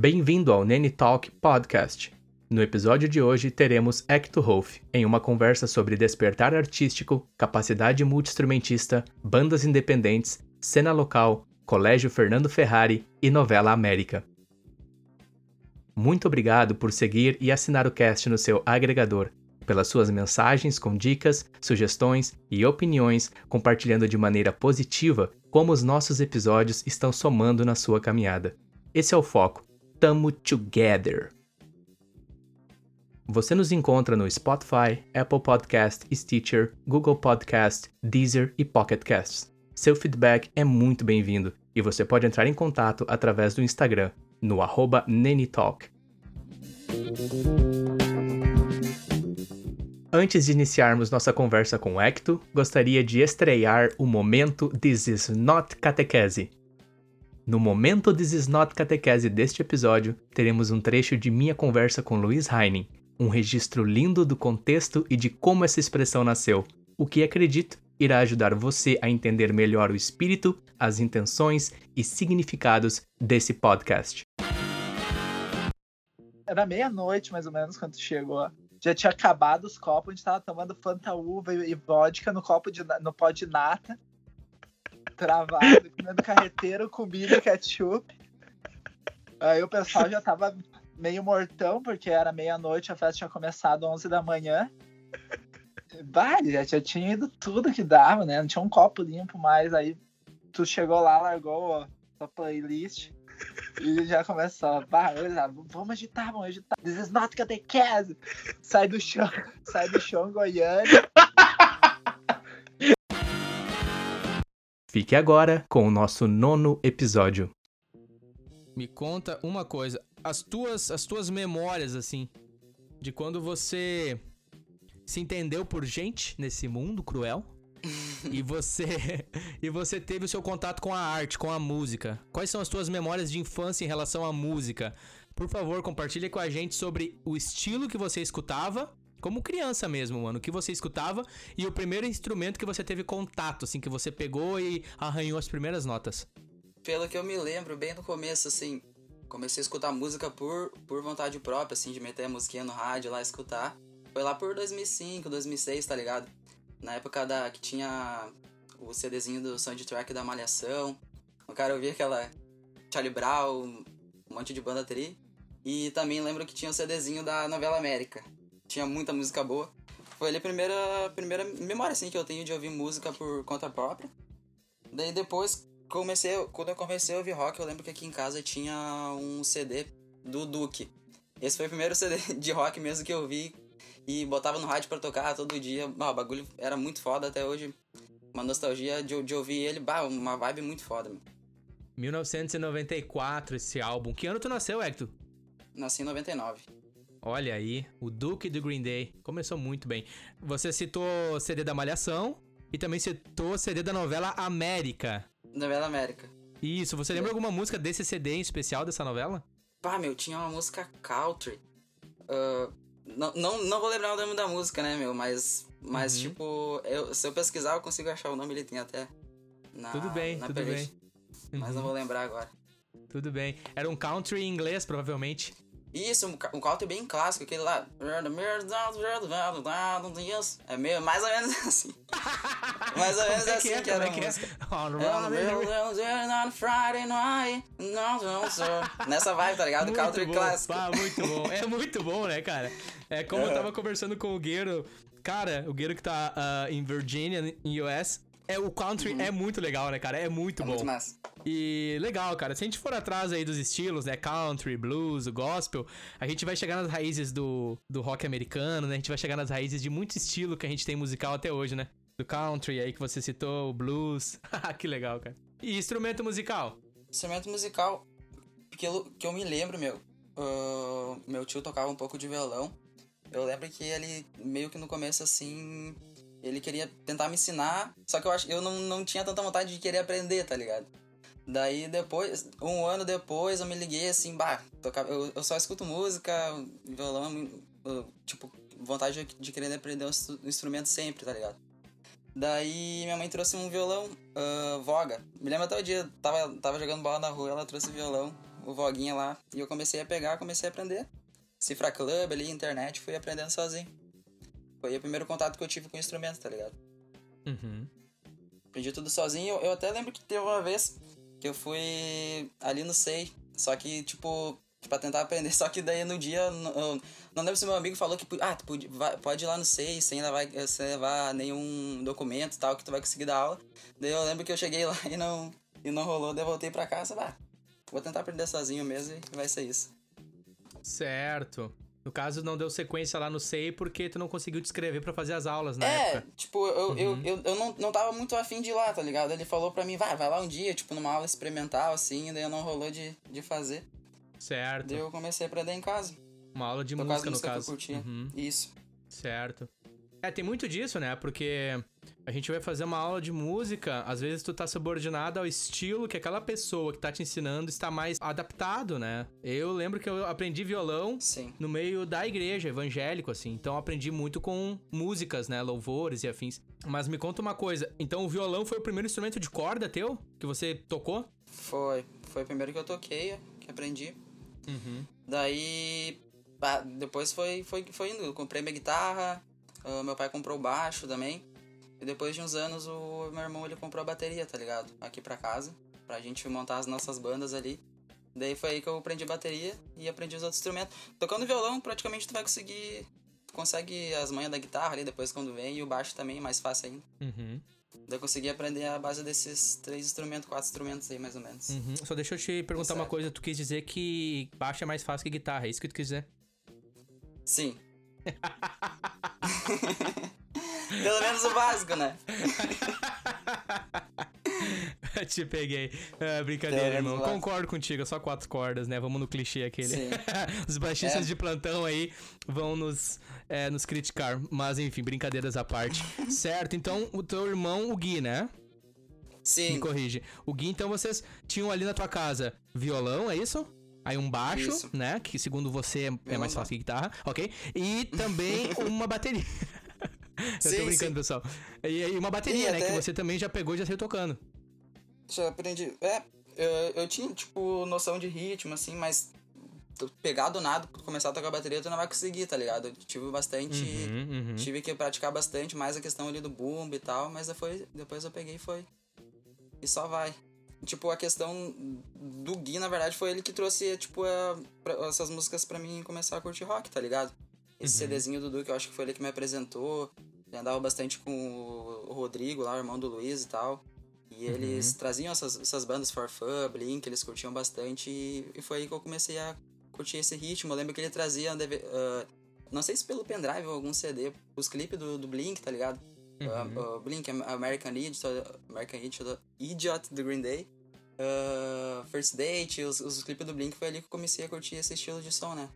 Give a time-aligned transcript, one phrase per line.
[0.00, 2.14] Bem-vindo ao Nene Talk Podcast.
[2.48, 9.04] No episódio de hoje teremos Hector Rolf em uma conversa sobre despertar artístico, capacidade multiinstrumentista,
[9.24, 14.22] bandas independentes, cena local, Colégio Fernando Ferrari e Novela América.
[15.96, 19.30] Muito obrigado por seguir e assinar o cast no seu agregador,
[19.66, 26.20] pelas suas mensagens com dicas, sugestões e opiniões, compartilhando de maneira positiva como os nossos
[26.20, 28.54] episódios estão somando na sua caminhada.
[28.94, 29.67] Esse é o foco.
[30.00, 31.32] Tamo together!
[33.26, 39.52] Você nos encontra no Spotify, Apple Podcast, Stitcher, Google Podcast, Deezer e Pocket Casts.
[39.74, 44.58] Seu feedback é muito bem-vindo e você pode entrar em contato através do Instagram, no
[45.08, 45.86] Nenitalk.
[50.12, 55.28] Antes de iniciarmos nossa conversa com o Hector, gostaria de estrear o momento This Is
[55.28, 56.50] Not Catequese.
[57.48, 62.20] No momento This Is Not Catequese deste episódio, teremos um trecho de minha conversa com
[62.20, 62.86] Luiz Heinen,
[63.18, 66.62] um registro lindo do contexto e de como essa expressão nasceu,
[66.98, 73.00] o que acredito irá ajudar você a entender melhor o espírito, as intenções e significados
[73.18, 74.26] desse podcast.
[76.46, 78.46] Era meia-noite, mais ou menos, quando chegou.
[78.78, 82.70] Já tinha acabado os copos, a gente tava tomando Fanta Uva e vodka no copo
[82.70, 83.98] de, no pó de nata.
[85.16, 88.06] Travado, comendo carreteiro com milho e ketchup.
[89.40, 90.56] Aí o pessoal já tava
[90.96, 94.70] meio mortão, porque era meia-noite, a festa tinha começado às 11 da manhã.
[96.04, 98.40] Bah, já, já tinha ido tudo que dava, né?
[98.40, 99.72] Não tinha um copo limpo mais.
[99.72, 99.96] Aí
[100.52, 101.86] tu chegou lá, largou
[102.20, 103.10] a playlist
[103.80, 104.84] e já começou.
[104.86, 105.14] Bah,
[105.66, 106.78] vamos agitar, vamos agitar.
[106.82, 108.16] This is not catequese.
[108.60, 109.30] Sai do chão,
[109.64, 111.08] sai do chão, Goiânia.
[114.98, 117.52] Fique agora com o nosso nono episódio.
[118.76, 122.28] Me conta uma coisa, as tuas, as tuas memórias assim,
[123.00, 124.20] de quando você
[125.06, 127.44] se entendeu por gente nesse mundo cruel
[128.28, 129.24] e você
[129.62, 132.18] e você teve o seu contato com a arte, com a música.
[132.32, 134.96] Quais são as tuas memórias de infância em relação à música?
[135.32, 140.22] Por favor, compartilhe com a gente sobre o estilo que você escutava, como criança mesmo,
[140.22, 141.24] mano, que você escutava
[141.56, 145.48] e o primeiro instrumento que você teve contato, assim, que você pegou e arranhou as
[145.48, 146.26] primeiras notas.
[146.82, 148.80] Pelo que eu me lembro, bem no começo, assim,
[149.28, 153.10] comecei a escutar música por, por vontade própria, assim, de meter a musiquinha no rádio
[153.10, 153.76] lá escutar.
[154.12, 156.30] Foi lá por 2005, 2006, tá ligado?
[156.80, 158.28] Na época da que tinha
[158.80, 160.96] o CDzinho do soundtrack da Malhação.
[161.46, 162.30] O cara ouvia aquela
[162.92, 163.84] Charlie Brown,
[164.30, 165.18] um monte de banda tri.
[165.64, 168.24] E também lembro que tinha o CDzinho da Novela América.
[168.68, 169.72] Tinha muita música boa.
[170.18, 173.68] Foi ali a primeira, primeira memória assim, que eu tenho de ouvir música por conta
[173.70, 174.08] própria.
[174.92, 178.42] Daí depois, comecei, quando eu comecei a ouvir rock, eu lembro que aqui em casa
[178.42, 178.76] tinha
[179.18, 179.86] um CD
[180.24, 180.88] do Duke.
[181.40, 183.54] Esse foi o primeiro CD de rock mesmo que eu vi
[184.06, 185.88] e botava no rádio para tocar todo dia.
[185.88, 187.74] Bah, o bagulho era muito foda até hoje.
[188.34, 191.08] Uma nostalgia de, de ouvir ele, bah, uma vibe muito foda.
[191.08, 191.20] Meu.
[191.96, 194.14] 1994 esse álbum.
[194.14, 195.08] Que ano tu nasceu, Hector?
[195.74, 196.62] Nasci em 99.
[197.28, 199.12] Olha aí, o Duke do Green Day.
[199.22, 200.06] Começou muito bem.
[200.40, 201.06] Você citou
[201.38, 202.38] CD da Malhação
[202.72, 205.22] e também citou CD da novela América.
[205.52, 206.26] Novela América.
[206.62, 207.32] Isso, você lembra é.
[207.32, 209.44] alguma música desse CD em especial dessa novela?
[209.82, 211.60] Pá, meu, tinha uma música country.
[212.22, 212.72] Uh,
[213.04, 215.12] não, não, não vou lembrar o nome da música, né, meu?
[215.12, 216.22] Mas, mas uhum.
[216.22, 219.06] tipo, eu, se eu pesquisar, eu consigo achar o nome, ele tem até.
[219.74, 220.92] Na, tudo bem, na tudo playlist.
[221.50, 221.60] bem.
[221.60, 222.48] Mas não vou lembrar agora.
[223.10, 223.58] Tudo bem.
[223.76, 225.54] Era um country em inglês, provavelmente.
[225.92, 227.86] Isso, um, country bem clássico, aquele lá.
[230.66, 231.94] É meio mais ou menos assim.
[232.96, 234.20] mais ou menos é assim que, que era é que.
[236.50, 237.64] Friday night.
[239.06, 239.86] Nessa vibe, tá ligado?
[239.86, 240.32] Muito country bom.
[240.32, 240.72] clássico.
[240.74, 241.52] Ah, muito bom.
[241.52, 242.70] É muito bom, né, cara?
[243.08, 244.84] É como eu tava conversando com o Gueiro.
[245.22, 249.20] Cara, o Gueiro que tá uh, em Virginia, em US, é, o country uhum.
[249.20, 250.18] é muito legal, né, cara?
[250.18, 250.72] É muito é bom.
[250.72, 251.14] Muito massa.
[251.44, 252.54] E legal, cara.
[252.54, 254.16] Se a gente for atrás aí dos estilos, né?
[254.16, 255.86] Country, blues, gospel,
[256.18, 258.94] a gente vai chegar nas raízes do, do rock americano, né?
[258.94, 261.52] A gente vai chegar nas raízes de muito estilo que a gente tem musical até
[261.52, 261.88] hoje, né?
[262.18, 264.40] Do country aí que você citou, o blues.
[264.78, 265.36] que legal, cara.
[265.62, 266.78] E instrumento musical?
[267.10, 268.06] Instrumento musical,
[268.70, 270.00] que eu, que eu me lembro, meu.
[270.36, 272.72] Uh, meu tio tocava um pouco de violão.
[273.30, 275.94] Eu lembro que ele, meio que no começo, assim,
[276.42, 279.72] ele queria tentar me ensinar, só que eu acho eu não, não tinha tanta vontade
[279.72, 280.86] de querer aprender, tá ligado?
[281.46, 285.84] Daí depois, um ano depois, eu me liguei assim, bah, tocava, eu, eu só escuto
[285.84, 286.32] música,
[286.84, 287.50] violão,
[287.84, 291.56] eu, tipo, vontade de querer aprender um instrumento sempre, tá ligado?
[292.36, 295.20] Daí minha mãe trouxe um violão uh, Voga.
[295.40, 298.32] Me lembro até o dia, tava, tava jogando bola na rua, ela trouxe o violão,
[298.64, 299.36] o Voguinha lá.
[299.54, 301.08] E eu comecei a pegar, comecei a aprender.
[301.58, 303.88] Cifra Club ali, internet, fui aprendendo sozinho.
[304.80, 306.74] Foi o primeiro contato que eu tive com o instrumento, tá ligado?
[307.46, 307.86] Uhum.
[308.68, 309.56] Aprendi tudo sozinho.
[309.56, 310.98] Eu até lembro que teve uma vez
[311.40, 313.32] que eu fui ali no SEI.
[313.56, 314.56] Só que, tipo,
[314.88, 315.50] pra tentar aprender.
[315.54, 317.00] Só que daí no dia, eu
[317.34, 318.88] não lembro se meu amigo falou que ah, tu pode,
[319.22, 322.90] pode ir lá no SEI sem levar, sem levar nenhum documento e tal, que tu
[322.90, 323.60] vai conseguir dar aula.
[324.00, 325.52] Daí eu lembro que eu cheguei lá e não,
[325.84, 327.36] e não rolou, daí eu voltei pra casa, bah,
[327.90, 329.90] vou tentar aprender sozinho mesmo e vai ser isso.
[330.82, 331.72] Certo.
[332.08, 335.12] No caso, não deu sequência lá no SEI porque tu não conseguiu te inscrever pra
[335.12, 336.32] fazer as aulas na é, época.
[336.34, 336.96] tipo, eu, uhum.
[336.96, 339.30] eu, eu, eu, não, não tava muito afim de ir lá, tá ligado?
[339.30, 342.48] Ele falou pra mim, vai, vai lá um dia, tipo, numa aula experimental, assim, daí
[342.48, 343.84] não rolou de, de fazer.
[344.38, 344.86] Certo.
[344.86, 346.16] Daí eu comecei a aprender em casa.
[346.54, 347.66] Uma aula de música, no caso.
[347.66, 347.96] Que eu curtia.
[347.98, 348.28] Uhum.
[348.34, 348.72] Isso.
[349.06, 349.68] Certo.
[350.22, 351.14] É, tem muito disso, né?
[351.14, 351.78] Porque
[352.28, 356.06] a gente vai fazer uma aula de música, às vezes tu tá subordinado ao estilo
[356.06, 359.26] que aquela pessoa que tá te ensinando está mais adaptado, né?
[359.42, 361.54] Eu lembro que eu aprendi violão Sim.
[361.58, 363.54] no meio da igreja, evangélico, assim.
[363.54, 365.62] Então aprendi muito com músicas, né?
[365.62, 366.60] Louvores e afins.
[366.84, 370.18] Mas me conta uma coisa, então o violão foi o primeiro instrumento de corda teu
[370.38, 371.26] que você tocou?
[371.46, 372.04] Foi.
[372.24, 374.14] Foi o primeiro que eu toquei, que aprendi.
[374.68, 375.02] Uhum.
[375.26, 376.20] Daí.
[376.98, 378.22] Depois foi, foi, foi indo.
[378.22, 379.42] Eu comprei minha guitarra,
[379.84, 381.42] Uh, meu pai comprou o baixo também.
[382.00, 384.92] E depois de uns anos, o meu irmão ele comprou a bateria, tá ligado?
[385.00, 385.74] Aqui pra casa,
[386.06, 387.80] pra gente montar as nossas bandas ali.
[388.34, 390.96] Daí foi aí que eu aprendi bateria e aprendi os outros instrumentos.
[391.18, 393.04] Tocando violão, praticamente tu vai conseguir.
[393.46, 396.60] Tu consegue as manhas da guitarra ali depois quando vem, e o baixo também, mais
[396.60, 397.02] fácil ainda.
[397.20, 397.60] Uhum.
[398.08, 401.68] Daí eu consegui aprender a base desses três instrumentos, quatro instrumentos aí, mais ou menos.
[401.68, 401.96] Uhum.
[402.04, 405.24] Só deixa eu te perguntar uma coisa, tu quis dizer que baixo é mais fácil
[405.24, 406.26] que guitarra, é isso que tu quis dizer?
[407.44, 407.76] Sim.
[411.02, 412.16] Pelo menos o básico, né?
[415.26, 415.90] Te peguei.
[416.20, 417.18] É, brincadeira, irmão.
[417.18, 419.00] Concordo contigo, é só quatro cordas, né?
[419.00, 420.10] Vamos no clichê aquele.
[420.68, 421.26] Os baixistas é.
[421.26, 422.12] de plantão aí
[422.46, 423.18] vão nos,
[423.48, 424.40] é, nos criticar.
[424.50, 426.04] Mas enfim, brincadeiras à parte.
[426.30, 428.48] certo, então o teu irmão, o Gui, né?
[429.42, 429.74] Sim.
[429.74, 430.22] Me corrige.
[430.44, 433.66] O Gui, então vocês tinham ali na tua casa violão, é isso?
[434.04, 434.88] Aí um baixo, Isso.
[434.90, 435.20] né?
[435.20, 437.50] Que segundo você é mais fácil que guitarra, ok?
[437.74, 439.44] E também uma bateria.
[440.64, 441.14] Eu sim, tô brincando, sim.
[441.14, 441.42] pessoal.
[441.82, 442.78] E aí uma bateria, e né?
[442.78, 442.86] Até...
[442.86, 444.38] Que você também já pegou e já saiu tocando.
[445.30, 445.92] Já aprendi.
[446.00, 446.22] É,
[446.56, 449.32] eu, eu tinha, tipo, noção de ritmo, assim, mas
[450.22, 452.88] pegar do nada, começar a tocar bateria, tu não vai conseguir, tá ligado?
[452.88, 453.82] Eu tive bastante.
[453.82, 454.56] Uhum, uhum.
[454.56, 458.24] Tive que praticar bastante, mais a questão ali do boom e tal, mas depois, depois
[458.24, 458.84] eu peguei e foi.
[459.80, 460.34] E só vai.
[460.84, 461.74] Tipo, a questão
[462.14, 466.02] do Gui, na verdade, foi ele que trouxe, tipo, a, pra, essas músicas para mim
[466.04, 467.32] começar a curtir rock, tá ligado?
[467.80, 468.10] Esse uhum.
[468.10, 470.10] CDzinho do Duque, eu acho que foi ele que me apresentou.
[470.50, 471.30] Ele andava bastante com
[472.08, 473.84] o Rodrigo lá, o irmão do Luiz e tal.
[474.30, 474.98] E eles uhum.
[474.98, 478.10] traziam essas, essas bandas For Fun, Blink, eles curtiam bastante.
[478.10, 479.56] E, e, foi aí que eu comecei a
[479.92, 480.72] curtir esse ritmo.
[480.72, 482.26] Eu lembro que ele trazia, uh,
[482.70, 486.00] não sei se pelo pendrive ou algum CD, os clipes do, do Blink, tá ligado?
[486.40, 486.76] Uhum.
[486.76, 488.20] Uh, uh, Blink, American Idiot,
[488.68, 490.68] American Idiot, Idiot do Green Day.
[491.18, 494.76] Uh, First Date, os, os clipes do Blink foi ali que eu comecei a curtir
[494.76, 495.68] esse estilo de som, né?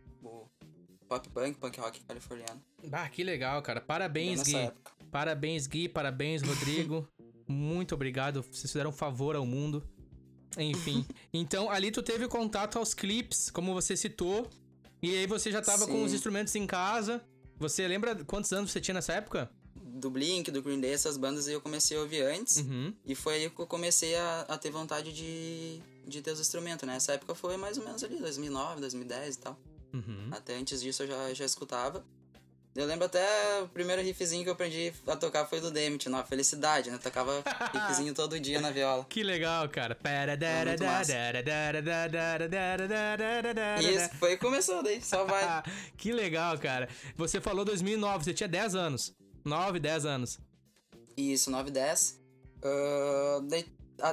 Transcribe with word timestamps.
Pop 1.13 1.29
punk, 1.29 1.59
punk 1.59 1.79
rock 1.79 1.99
californiano. 2.05 2.59
Bah, 2.87 3.07
que 3.07 3.23
legal, 3.23 3.61
cara. 3.61 3.79
Parabéns, 3.79 4.41
Gui. 4.41 4.55
Época. 4.55 4.91
Parabéns, 5.11 5.67
Gui. 5.67 5.87
Parabéns, 5.87 6.41
Rodrigo. 6.41 7.07
Muito 7.47 7.93
obrigado. 7.93 8.41
Vocês 8.41 8.71
fizeram 8.71 8.89
um 8.89 8.93
favor 8.93 9.35
ao 9.35 9.45
mundo. 9.45 9.87
Enfim. 10.57 11.05
então, 11.31 11.69
ali 11.69 11.91
tu 11.91 12.01
teve 12.01 12.27
contato 12.27 12.79
aos 12.79 12.95
clipes, 12.95 13.51
como 13.51 13.75
você 13.75 13.95
citou. 13.95 14.49
E 15.03 15.15
aí 15.15 15.27
você 15.27 15.51
já 15.51 15.61
tava 15.61 15.85
Sim. 15.85 15.91
com 15.91 16.03
os 16.03 16.13
instrumentos 16.13 16.55
em 16.55 16.65
casa. 16.65 17.23
Você 17.59 17.87
lembra 17.87 18.25
quantos 18.25 18.51
anos 18.51 18.71
você 18.71 18.81
tinha 18.81 18.95
nessa 18.95 19.13
época? 19.13 19.51
do 19.75 20.09
Blink, 20.09 20.49
do 20.49 20.63
Green 20.63 20.81
Day, 20.81 20.91
essas 20.91 21.17
bandas 21.17 21.47
eu 21.47 21.61
comecei 21.61 21.95
a 21.95 21.99
ouvir 21.99 22.23
antes. 22.23 22.57
Uhum. 22.57 22.91
E 23.05 23.13
foi 23.13 23.35
aí 23.35 23.49
que 23.51 23.59
eu 23.59 23.67
comecei 23.67 24.15
a, 24.15 24.41
a, 24.49 24.57
ter 24.57 24.71
vontade 24.71 25.13
de, 25.13 25.79
de 26.07 26.21
ter 26.21 26.31
os 26.31 26.39
instrumentos, 26.39 26.87
né? 26.87 26.95
Essa 26.95 27.13
época 27.13 27.35
foi 27.35 27.55
mais 27.57 27.77
ou 27.77 27.85
menos 27.85 28.03
ali, 28.03 28.17
2009, 28.17 28.81
2010 28.81 29.35
e 29.35 29.39
tal. 29.39 29.59
Uhum. 29.93 30.29
Até 30.31 30.55
antes 30.55 30.81
disso 30.81 31.03
eu 31.03 31.07
já, 31.07 31.33
já 31.33 31.45
escutava. 31.45 32.03
Eu 32.75 32.87
lembro 32.87 33.05
até 33.05 33.61
o 33.61 33.67
primeiro 33.67 34.01
riffzinho 34.01 34.43
que 34.43 34.49
eu 34.49 34.53
aprendi 34.53 34.91
a 35.05 35.15
tocar 35.15 35.45
foi 35.45 35.61
do 35.61 35.69
Demit, 35.69 36.09
na 36.09 36.23
Felicidade, 36.23 36.89
né? 36.89 36.97
Tocava 36.97 37.43
riffzinho 37.71 38.15
todo 38.15 38.39
dia 38.39 38.59
na 38.59 38.71
viola. 38.71 39.05
Que 39.05 39.21
legal, 39.21 39.69
cara. 39.69 39.95
Isso, 43.79 44.09
foi 44.17 44.37
começou 44.37 44.81
daí, 44.81 44.99
só 45.03 45.23
vai. 45.23 45.61
que 45.95 46.11
legal, 46.11 46.57
cara. 46.57 46.89
Você 47.15 47.39
falou 47.39 47.63
2009, 47.63 48.23
você 48.23 48.33
tinha 48.33 48.49
10 48.49 48.73
anos. 48.73 49.13
9, 49.45 49.79
10 49.79 50.05
anos. 50.07 50.39
Isso, 51.15 51.51
9, 51.51 51.69
10. 51.69 52.19
Uh, 52.57 53.41
daí, 53.47 53.65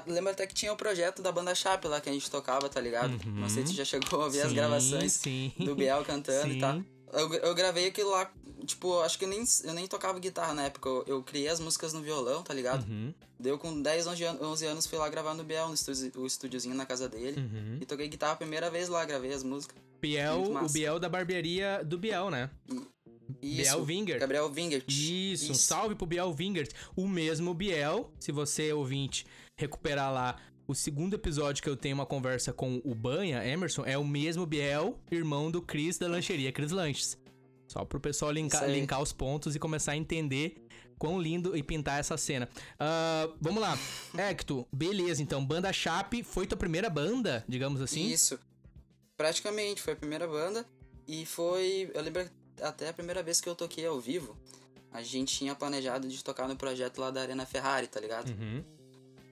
lembra 0.07 0.33
até 0.33 0.47
que 0.47 0.55
tinha 0.55 0.73
o 0.73 0.77
projeto 0.77 1.23
da 1.23 1.33
banda 1.33 1.55
Chape 1.55 1.89
lá 1.89 2.01
que 2.01 2.09
a 2.09 2.13
gente 2.13 2.31
tocava, 2.31 2.69
tá 2.69 2.81
ligado? 2.81 3.13
Uhum. 3.25 3.41
Não 3.41 3.49
sei 3.49 3.67
se 3.67 3.75
já 3.75 3.85
chegou 3.85 4.21
a 4.21 4.25
ouvir 4.25 4.41
sim, 4.41 4.47
as 4.47 4.53
gravações 4.53 5.13
sim. 5.13 5.53
do 5.59 5.75
Biel 5.75 6.05
cantando 6.05 6.51
sim. 6.53 6.59
e 6.59 6.61
tal. 6.61 6.83
Eu, 7.13 7.33
eu 7.35 7.55
gravei 7.55 7.89
aquilo 7.89 8.11
lá, 8.11 8.31
tipo, 8.65 9.01
acho 9.01 9.19
que 9.19 9.25
eu 9.25 9.29
nem, 9.29 9.43
eu 9.65 9.75
nem 9.75 9.87
tocava 9.87 10.19
guitarra 10.19 10.55
na 10.55 10.65
época. 10.65 10.89
Eu, 10.89 11.05
eu 11.07 11.23
criei 11.23 11.49
as 11.49 11.61
músicas 11.61 11.93
no 11.93 12.03
violão, 12.03 12.43
tá 12.43 12.55
ligado? 12.55 12.89
Uhum. 12.89 13.13
Deu 13.39 13.59
com 13.59 13.81
10, 13.81 14.07
11 14.07 14.25
anos, 14.25 14.43
11 14.43 14.67
anos 14.67 14.87
fui 14.87 14.99
lá 14.99 15.09
gravar 15.09 15.35
no 15.35 15.43
Biel, 15.43 15.69
no 15.69 15.75
estúdio, 15.75 16.13
o 16.17 16.27
estúdiozinho 16.27 16.75
na 16.75 16.87
casa 16.87 17.09
dele. 17.09 17.41
Uhum. 17.41 17.79
E 17.81 17.87
toquei 17.87 18.07
guitarra 18.07 18.35
a 18.35 18.37
primeira 18.37 18.71
vez 18.71 18.89
lá, 18.89 19.05
gravei 19.05 19.33
as 19.33 19.43
músicas. 19.43 19.77
Biel, 20.01 20.45
o 20.63 20.69
Biel 20.69 20.99
da 20.99 21.09
barbearia 21.09 21.83
do 21.85 21.99
Biel, 21.99 22.31
né? 22.31 22.51
Isso, 23.43 23.73
Biel 23.73 23.85
Wingert. 23.85 24.21
Gabriel 24.21 24.53
Wingert. 24.55 24.85
Isso, 24.89 25.45
Isso, 25.45 25.53
um 25.53 25.55
salve 25.55 25.95
pro 25.95 26.07
Biel 26.07 26.35
Wingert. 26.37 26.71
O 26.97 27.07
mesmo 27.09 27.55
Biel, 27.55 28.13
se 28.19 28.33
você, 28.33 28.73
ouvinte, 28.73 29.27
recuperar 29.61 30.12
lá 30.12 30.37
o 30.67 30.75
segundo 30.75 31.14
episódio 31.14 31.62
que 31.62 31.69
eu 31.69 31.76
tenho 31.76 31.97
uma 31.97 32.07
conversa 32.07 32.52
com 32.52 32.81
o 32.85 32.95
Banha, 32.95 33.45
Emerson, 33.45 33.85
é 33.85 33.99
o 33.99 34.05
mesmo 34.05 34.47
Biel, 34.47 34.99
irmão 35.11 35.50
do 35.50 35.61
Chris 35.61 35.99
da 35.99 36.09
lancheria 36.09 36.52
Chris 36.52 36.71
Lanches. 36.71 37.19
Só 37.67 37.85
pro 37.85 38.00
pessoal 38.00 38.33
linkar, 38.33 38.69
linkar 38.69 39.00
os 39.02 39.12
pontos 39.12 39.55
e 39.55 39.59
começar 39.59 39.93
a 39.93 39.97
entender 39.97 40.67
quão 40.99 41.21
lindo 41.21 41.57
e 41.57 41.62
pintar 41.62 42.00
essa 42.00 42.17
cena. 42.17 42.49
Uh, 42.75 43.35
vamos 43.40 43.61
lá. 43.61 43.76
Hector, 44.17 44.67
beleza, 44.73 45.23
então. 45.23 45.45
Banda 45.45 45.73
Chape 45.73 46.23
foi 46.23 46.47
tua 46.47 46.59
primeira 46.59 46.88
banda, 46.88 47.45
digamos 47.49 47.81
assim? 47.81 48.07
Isso. 48.07 48.38
Praticamente, 49.17 49.83
foi 49.83 49.93
a 49.93 49.97
primeira 49.97 50.26
banda. 50.26 50.64
E 51.07 51.26
foi. 51.26 51.90
Eu 51.95 52.02
lembro 52.02 52.29
até 52.61 52.88
a 52.88 52.93
primeira 52.93 53.23
vez 53.23 53.40
que 53.40 53.49
eu 53.49 53.55
toquei 53.55 53.87
ao 53.87 54.00
vivo. 54.00 54.37
A 54.93 55.02
gente 55.02 55.37
tinha 55.37 55.55
planejado 55.55 56.09
de 56.09 56.23
tocar 56.23 56.49
no 56.49 56.57
projeto 56.57 57.00
lá 57.00 57.11
da 57.11 57.23
Arena 57.23 57.47
Ferrari, 57.47 57.87
tá 57.87 58.00
ligado? 58.00 58.31
Uhum. 58.31 58.64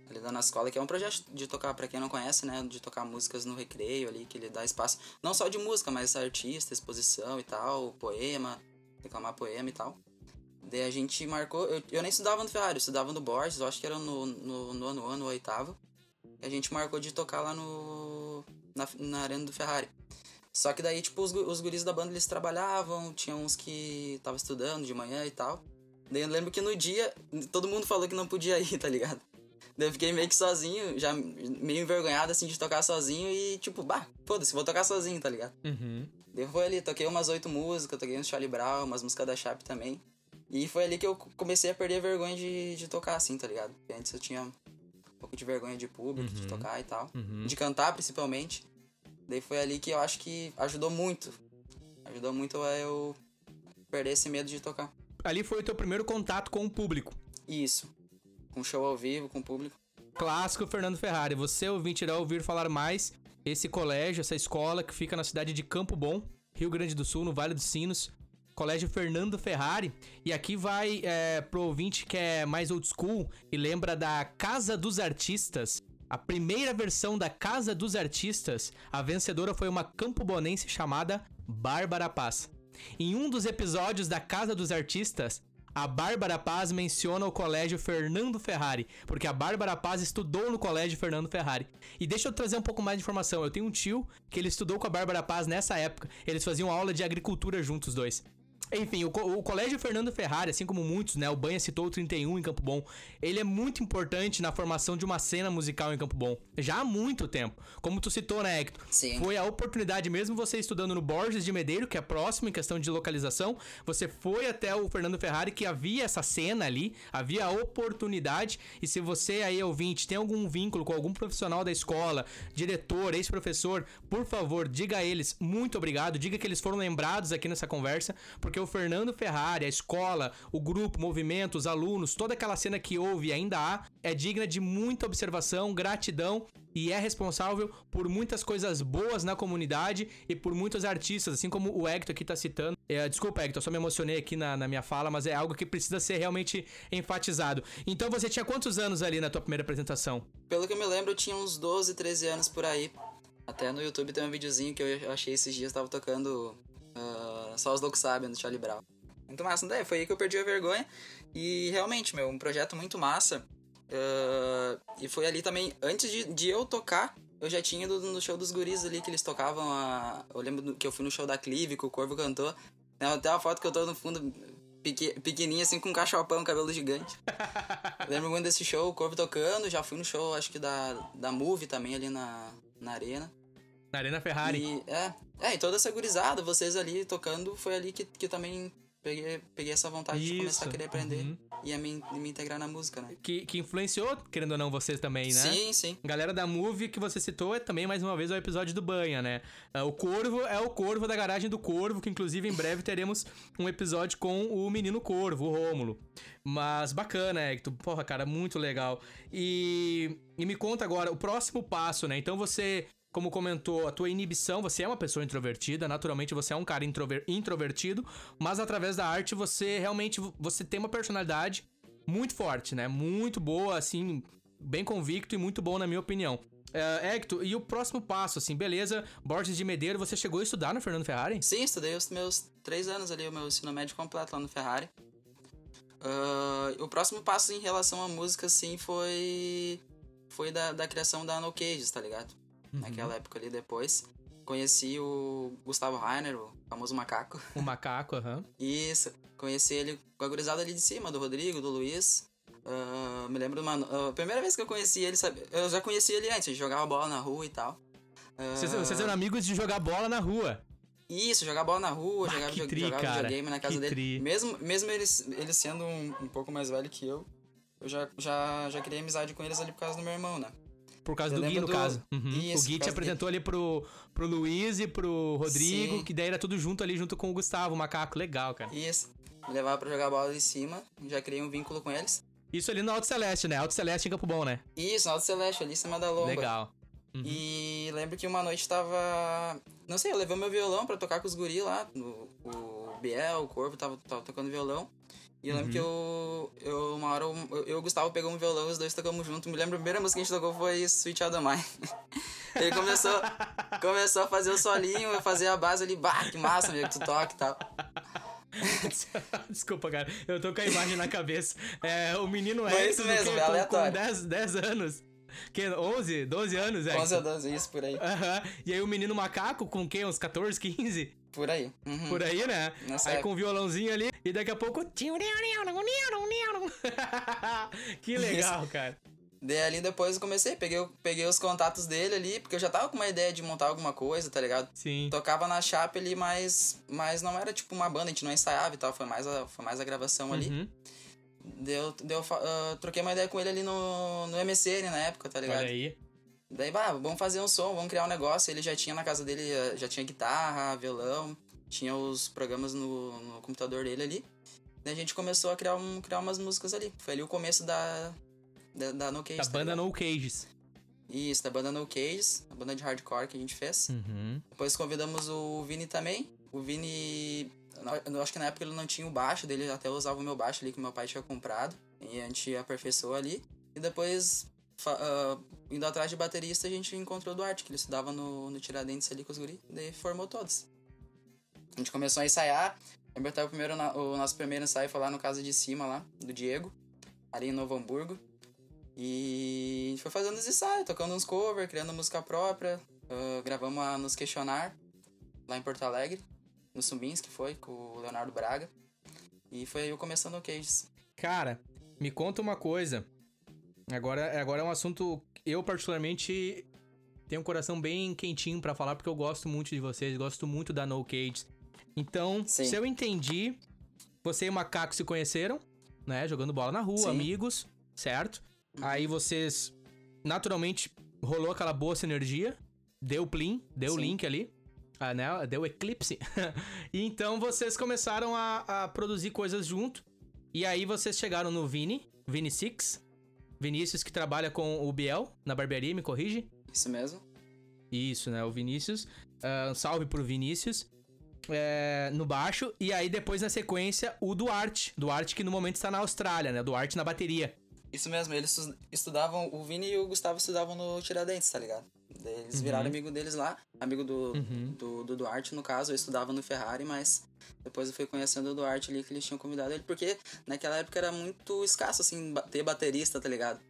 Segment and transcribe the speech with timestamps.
[0.09, 2.63] Ali da nossa escola, que é um projeto de tocar, pra quem não conhece, né?
[2.63, 4.99] De tocar músicas no recreio ali, que ele dá espaço.
[5.23, 8.61] Não só de música, mas artista, exposição e tal, poema,
[9.03, 9.97] declamar poema e tal.
[10.63, 11.67] Daí a gente marcou.
[11.67, 14.27] Eu, eu nem estudava no Ferrari, eu estudava no Borges, eu acho que era no,
[14.27, 15.77] no, no ano, ano, oitavo.
[16.41, 18.45] E a gente marcou de tocar lá no.
[18.75, 19.89] Na, na arena do Ferrari.
[20.53, 24.37] Só que daí, tipo, os, os guris da banda eles trabalhavam, tinha uns que estavam
[24.37, 25.63] estudando de manhã e tal.
[26.11, 27.13] Daí eu lembro que no dia,
[27.53, 29.21] todo mundo falou que não podia ir, tá ligado?
[29.79, 33.83] Daí eu fiquei meio que sozinho, já meio envergonhado assim de tocar sozinho e tipo,
[33.85, 35.53] bah, foda-se, vou tocar sozinho, tá ligado?
[35.65, 36.05] Uhum.
[36.35, 39.63] Daí foi ali, toquei umas oito músicas, toquei uns Charlie Brown, umas músicas da Chape
[39.65, 40.01] também.
[40.51, 43.47] E foi ali que eu comecei a perder a vergonha de, de tocar assim, tá
[43.47, 43.73] ligado?
[43.75, 44.53] Porque antes eu tinha um
[45.21, 46.49] pouco de vergonha de público, de Uhum.
[46.49, 47.09] tocar e tal.
[47.15, 47.47] Uhum.
[47.47, 48.65] De cantar, principalmente.
[49.29, 51.33] Daí foi ali que eu acho que ajudou muito.
[52.07, 53.15] Ajudou muito a eu
[53.91, 54.93] perder esse medo de tocar.
[55.23, 57.13] Ali foi o teu primeiro contato com o público.
[57.47, 57.89] Isso.
[58.59, 59.79] Com show ao vivo, com público.
[60.15, 61.33] Clássico Fernando Ferrari.
[61.37, 63.13] Você, ouvinte, irá ouvir falar mais
[63.45, 66.21] esse colégio, essa escola que fica na cidade de Campo Bom,
[66.53, 68.11] Rio Grande do Sul, no Vale dos Sinos.
[68.57, 69.93] Colégio Fernando Ferrari.
[70.25, 74.77] E aqui vai é, pro ouvinte que é mais old school e lembra da Casa
[74.77, 75.81] dos Artistas.
[76.11, 82.51] A primeira versão da Casa dos Artistas, a vencedora foi uma campobonense chamada Bárbara Paz.
[82.99, 85.41] Em um dos episódios da Casa dos Artistas,
[85.83, 90.99] a Bárbara Paz menciona o colégio Fernando Ferrari, porque a Bárbara Paz estudou no colégio
[90.99, 91.69] Fernando Ferrari.
[92.01, 93.45] E deixa eu trazer um pouco mais de informação.
[93.45, 96.09] Eu tenho um tio que ele estudou com a Bárbara Paz nessa época.
[96.27, 98.25] Eles faziam aula de agricultura juntos, os dois.
[98.73, 101.29] Enfim, o, o Colégio Fernando Ferrari, assim como muitos, né?
[101.31, 102.83] O Banha citou o 31 em Campo Bom.
[103.21, 106.37] Ele é muito importante na formação de uma cena musical em Campo Bom.
[106.57, 107.63] Já há muito tempo.
[107.81, 108.85] Como tu citou, né, Hector?
[108.91, 109.19] Sim.
[109.19, 112.79] Foi a oportunidade, mesmo você estudando no Borges de Medeiro, que é próximo em questão
[112.79, 113.57] de localização,
[113.87, 118.59] você foi até o Fernando Ferrari, que havia essa cena ali, havia a oportunidade.
[118.83, 123.87] E se você aí, ouvinte, tem algum vínculo com algum profissional da escola, diretor, ex-professor,
[124.09, 128.15] por favor, diga a eles muito obrigado, diga que eles foram lembrados aqui nessa conversa,
[128.41, 132.79] porque o Fernando Ferrari, a escola, o grupo, o movimento, os alunos, toda aquela cena
[132.79, 138.09] que houve e ainda há, é digna de muita observação, gratidão e é responsável por
[138.09, 142.37] muitas coisas boas na comunidade e por muitos artistas, assim como o Hector aqui tá
[142.37, 142.77] citando.
[142.89, 145.67] É, desculpa, Hector, só me emocionei aqui na, na minha fala, mas é algo que
[145.67, 147.63] precisa ser realmente enfatizado.
[147.87, 150.23] Então você tinha quantos anos ali na tua primeira apresentação?
[150.49, 152.91] Pelo que eu me lembro, eu tinha uns 12, 13 anos por aí.
[153.47, 156.55] Até no YouTube tem um videozinho que eu achei esses dias, tava tocando
[156.99, 158.81] ah, Só os Loucos Sabem, do Charlie Brown.
[159.27, 159.85] Muito massa, né?
[159.85, 160.87] Foi aí que eu perdi a vergonha.
[161.35, 163.47] E realmente, meu, um projeto muito massa.
[163.91, 168.21] Ah, e foi ali também, antes de, de eu tocar, eu já tinha ido no
[168.21, 169.71] show dos guris ali que eles tocavam.
[169.71, 170.25] A...
[170.35, 172.55] Eu lembro que eu fui no show da Clive, que o Corvo cantou.
[172.99, 174.33] Tem até uma foto que eu tô no fundo,
[174.83, 177.17] peque- pequenininha, assim, com um cachopão, cabelo gigante.
[178.01, 179.71] Eu lembro muito desse show, o Corvo tocando.
[179.71, 182.51] Já fui no show, acho que da, da Move também ali na,
[182.81, 183.33] na arena.
[183.93, 184.59] Na Arena Ferrari.
[184.63, 188.31] E, é, é, e toda essa gurizada, vocês ali tocando, foi ali que, que eu
[188.31, 191.37] também peguei, peguei essa vontade de começar a querer aprender Uhum.
[191.65, 193.17] e a me, me integrar na música, né?
[193.23, 195.41] Que, que influenciou, querendo ou não, vocês também, né?
[195.41, 195.97] Sim, sim.
[196.05, 199.23] Galera da Move que você citou é também, mais uma vez, o episódio do Banha,
[199.23, 199.41] né?
[199.73, 203.25] Ah, O Corvo é o Corvo da garagem do Corvo, que inclusive em breve teremos
[203.59, 205.99] um episódio com o menino Corvo, o Rômulo.
[206.45, 207.73] Mas bacana, Hector.
[207.75, 209.01] Porra, cara, muito legal.
[209.33, 212.17] E, e me conta agora, o próximo passo, né?
[212.19, 216.57] Então você, como comentou, a tua inibição, você é uma pessoa introvertida, naturalmente você é
[216.57, 218.05] um cara introver- introvertido,
[218.39, 221.65] mas através da arte você realmente você tem uma personalidade
[222.07, 222.89] muito forte, né?
[222.89, 224.23] Muito boa, assim,
[224.61, 226.39] bem convicto e muito bom na minha opinião.
[226.73, 230.75] É, Hector, e o próximo passo, assim, beleza, Borges de Medeiro, você chegou a estudar
[230.75, 231.43] no Fernando Ferrari?
[231.43, 234.89] Sim, estudei os meus três anos ali, o meu ensino médio completo lá no Ferrari.
[236.01, 239.81] Ah, o próximo passo em relação à música, assim, foi.
[240.29, 242.35] Foi da, da criação da No Cages, tá ligado?
[242.73, 242.81] Uhum.
[242.81, 244.05] Naquela época ali depois.
[244.45, 247.41] Conheci o Gustavo Rainer, o famoso macaco.
[247.55, 248.43] O macaco, aham.
[248.59, 252.27] Isso, conheci ele com a gurizada ali de cima, do Rodrigo, do Luiz.
[252.65, 255.43] Ah, me lembro, mano, a primeira vez que eu conheci ele, sabe?
[255.53, 257.79] Eu já conheci ele antes, jogava bola na rua e tal.
[258.39, 260.63] Ah, Vocês, vocês eram amigos de jogar bola na rua.
[261.11, 263.95] Isso, jogar bola na rua, Bah, jogava, tri, jogava cara, videogame na casa dele.
[263.95, 264.21] tri.
[264.21, 265.05] Mesmo, mesmo ele,
[265.37, 267.27] ele sendo um, um pouco mais velho que eu,
[267.81, 270.53] eu já, já, já criei amizade com eles ali por causa do meu irmão, né?
[271.09, 272.03] Por causa Eu do Gui, no do- caso.
[272.13, 272.29] Uhum.
[272.39, 276.05] Isso, o Gui te apresentou ali pro, pro Luiz e pro Rodrigo, Sim.
[276.05, 278.19] que daí era tudo junto ali, junto com o Gustavo, o macaco.
[278.19, 278.75] Legal, cara.
[278.75, 279.11] Isso,
[279.49, 282.23] levava pra jogar bola ali em cima, já criei um vínculo com eles.
[282.53, 283.57] Isso ali no Alto Celeste, né?
[283.57, 284.61] Alto Celeste em Campo Bom, né?
[284.77, 286.27] Isso, Alto Celeste, ali em cima da lomba.
[286.27, 286.75] Legal.
[287.15, 287.23] Uhum.
[287.25, 289.59] E lembro que uma noite tava.
[289.89, 291.89] Não sei, eu levei meu violão pra tocar com os guri lá.
[291.95, 294.91] No, o Biel, o Corvo tava, tava tocando violão.
[295.43, 295.73] E eu lembro Uhum.
[295.73, 296.97] que eu, eu.
[296.97, 299.49] Uma hora eu, eu e o Gustavo pegamos um violão os dois tocamos junto.
[299.49, 301.65] Me lembro a primeira música que a gente tocou foi Sweet Adamai.
[302.57, 303.13] Ele começou,
[303.81, 306.99] começou a fazer o solinho, eu fazia a base ali, bah, que massa, meu, que
[306.99, 307.57] tu toca e tal.
[309.49, 310.09] Desculpa, cara.
[310.27, 311.55] Eu tô com a imagem na cabeça.
[311.83, 313.31] É, o menino Foi Hector, isso mesmo, quê?
[313.31, 313.93] é com, com aleatório.
[313.93, 315.03] 10, 10 anos.
[315.53, 316.99] Que, 11, 12 anos, é.
[316.99, 317.97] 11 ou 12, isso, por aí.
[317.97, 318.43] Aham.
[318.67, 320.05] E aí o menino macaco com quê?
[320.05, 321.15] Uns 14, 15?
[321.33, 321.71] Por aí.
[321.87, 322.09] Uhum.
[322.09, 322.73] Por aí, né?
[322.87, 323.29] Nessa aí época.
[323.29, 324.11] com o violãozinho ali.
[324.25, 324.85] E daqui a pouco.
[328.03, 328.99] que legal, cara.
[329.41, 332.89] Daí ali depois eu comecei, peguei, peguei os contatos dele ali, porque eu já tava
[332.89, 334.69] com uma ideia de montar alguma coisa, tá ligado?
[334.75, 335.09] Sim.
[335.11, 338.75] Tocava na chapa ali, mas, mas não era tipo uma banda, a gente não ensaiava
[338.75, 340.49] e tal, foi mais a, foi mais a gravação ali.
[340.49, 340.69] Uhum.
[341.61, 345.41] Deu, deu, ah, troquei uma ideia com ele ali no, no MSN na época, tá
[345.41, 345.61] ligado?
[345.61, 345.97] Olha aí.
[346.51, 348.51] Daí, bah, vamos fazer um som, vamos criar um negócio.
[348.51, 351.37] Ele já tinha na casa dele, eh, já tinha guitarra, violão,
[351.69, 354.25] tinha os programas no, no computador dele ali.
[354.83, 356.93] Daí a gente começou a criar, um, criar umas músicas ali.
[356.99, 358.13] Foi ali o começo da,
[358.75, 359.37] da, da No Cage.
[359.39, 359.85] Da tá banda ligado?
[359.87, 360.47] No Cages.
[361.11, 363.89] Isso, da banda No Cages, a banda de hardcore que a gente fez.
[363.91, 364.41] Uhum.
[364.49, 366.31] Depois convidamos o Vini também.
[366.51, 367.53] O Vini,
[368.07, 370.23] eu- eu acho que na época ele não tinha o baixo dele, até usava o
[370.23, 371.77] meu baixo ali que meu pai tinha comprado.
[372.01, 373.43] E a gente aperfeiçoou ali.
[373.75, 374.47] E depois,
[374.87, 375.39] ah,
[375.71, 379.11] indo atrás de baterista, a gente encontrou o Duarte, que ele estudava no, no Tiradentes
[379.11, 379.61] ali com os guri.
[379.69, 380.67] Daí formou todos.
[381.75, 382.79] A gente começou a ensaiar.
[383.15, 386.05] Lembro até o, primeiro, o nosso primeiro ensaio foi lá no Casa de Cima, lá,
[386.21, 386.73] do Diego,
[387.33, 388.19] ali em Novo Hamburgo.
[388.97, 392.81] E a gente foi fazendo os ensaios, tocando uns covers, criando música própria.
[393.09, 394.77] ah, gravamos a Nos Questionar,
[395.47, 396.25] lá em Porto Alegre,
[396.75, 398.71] no Sumbins, que foi, com o Leonardo Braga.
[399.51, 400.87] E foi eu começando o Cages.
[401.17, 401.61] Cara,
[401.99, 403.07] me conta uma coisa.
[403.91, 405.21] Agora, agora é um assunto.
[405.45, 406.65] Eu, particularmente,
[407.29, 410.73] tenho um coração bem quentinho pra falar, porque eu gosto muito de vocês, gosto muito
[410.73, 411.47] da No Cage.
[411.97, 412.65] Então, Sim.
[412.65, 413.57] se eu entendi,
[414.23, 415.59] você e o Macaco se conheceram,
[416.07, 416.29] né?
[416.29, 417.11] Jogando bola na rua, Sim.
[417.11, 418.43] amigos, certo?
[418.81, 419.73] Aí vocês,
[420.25, 420.91] naturalmente,
[421.23, 422.57] rolou aquela boa sinergia,
[423.03, 424.01] deu plim, deu Sim.
[424.01, 424.53] link ali.
[425.01, 425.47] Ah, né?
[425.47, 426.19] Deu eclipse.
[426.93, 430.05] e então vocês começaram a, a produzir coisas junto.
[430.53, 433.01] E aí vocês chegaram no Vini, Vini Six.
[433.61, 436.49] Vinícius que trabalha com o Biel na barbearia, me corrige?
[436.73, 437.21] Isso mesmo?
[437.91, 438.45] Isso, né?
[438.45, 439.07] O Vinícius.
[439.71, 440.89] Um salve pro Vinícius.
[441.51, 442.73] É, no baixo.
[442.79, 444.93] E aí depois na sequência o Duarte.
[444.99, 446.63] Duarte que no momento está na Austrália, né?
[446.63, 447.55] Duarte na bateria.
[447.91, 451.87] Isso mesmo, eles estu- estudavam, o Vini e o Gustavo estudavam no Tiradentes, tá ligado?
[452.23, 454.75] Eles viraram amigo deles lá, amigo do, Uhum.
[454.79, 457.27] do, do Duarte, no caso, eu estudava no Ferrari, mas
[457.63, 460.99] depois eu fui conhecendo o Duarte ali, que eles tinham convidado ele, porque naquela época
[460.99, 463.61] era muito escasso, assim, ter baterista, tá ligado?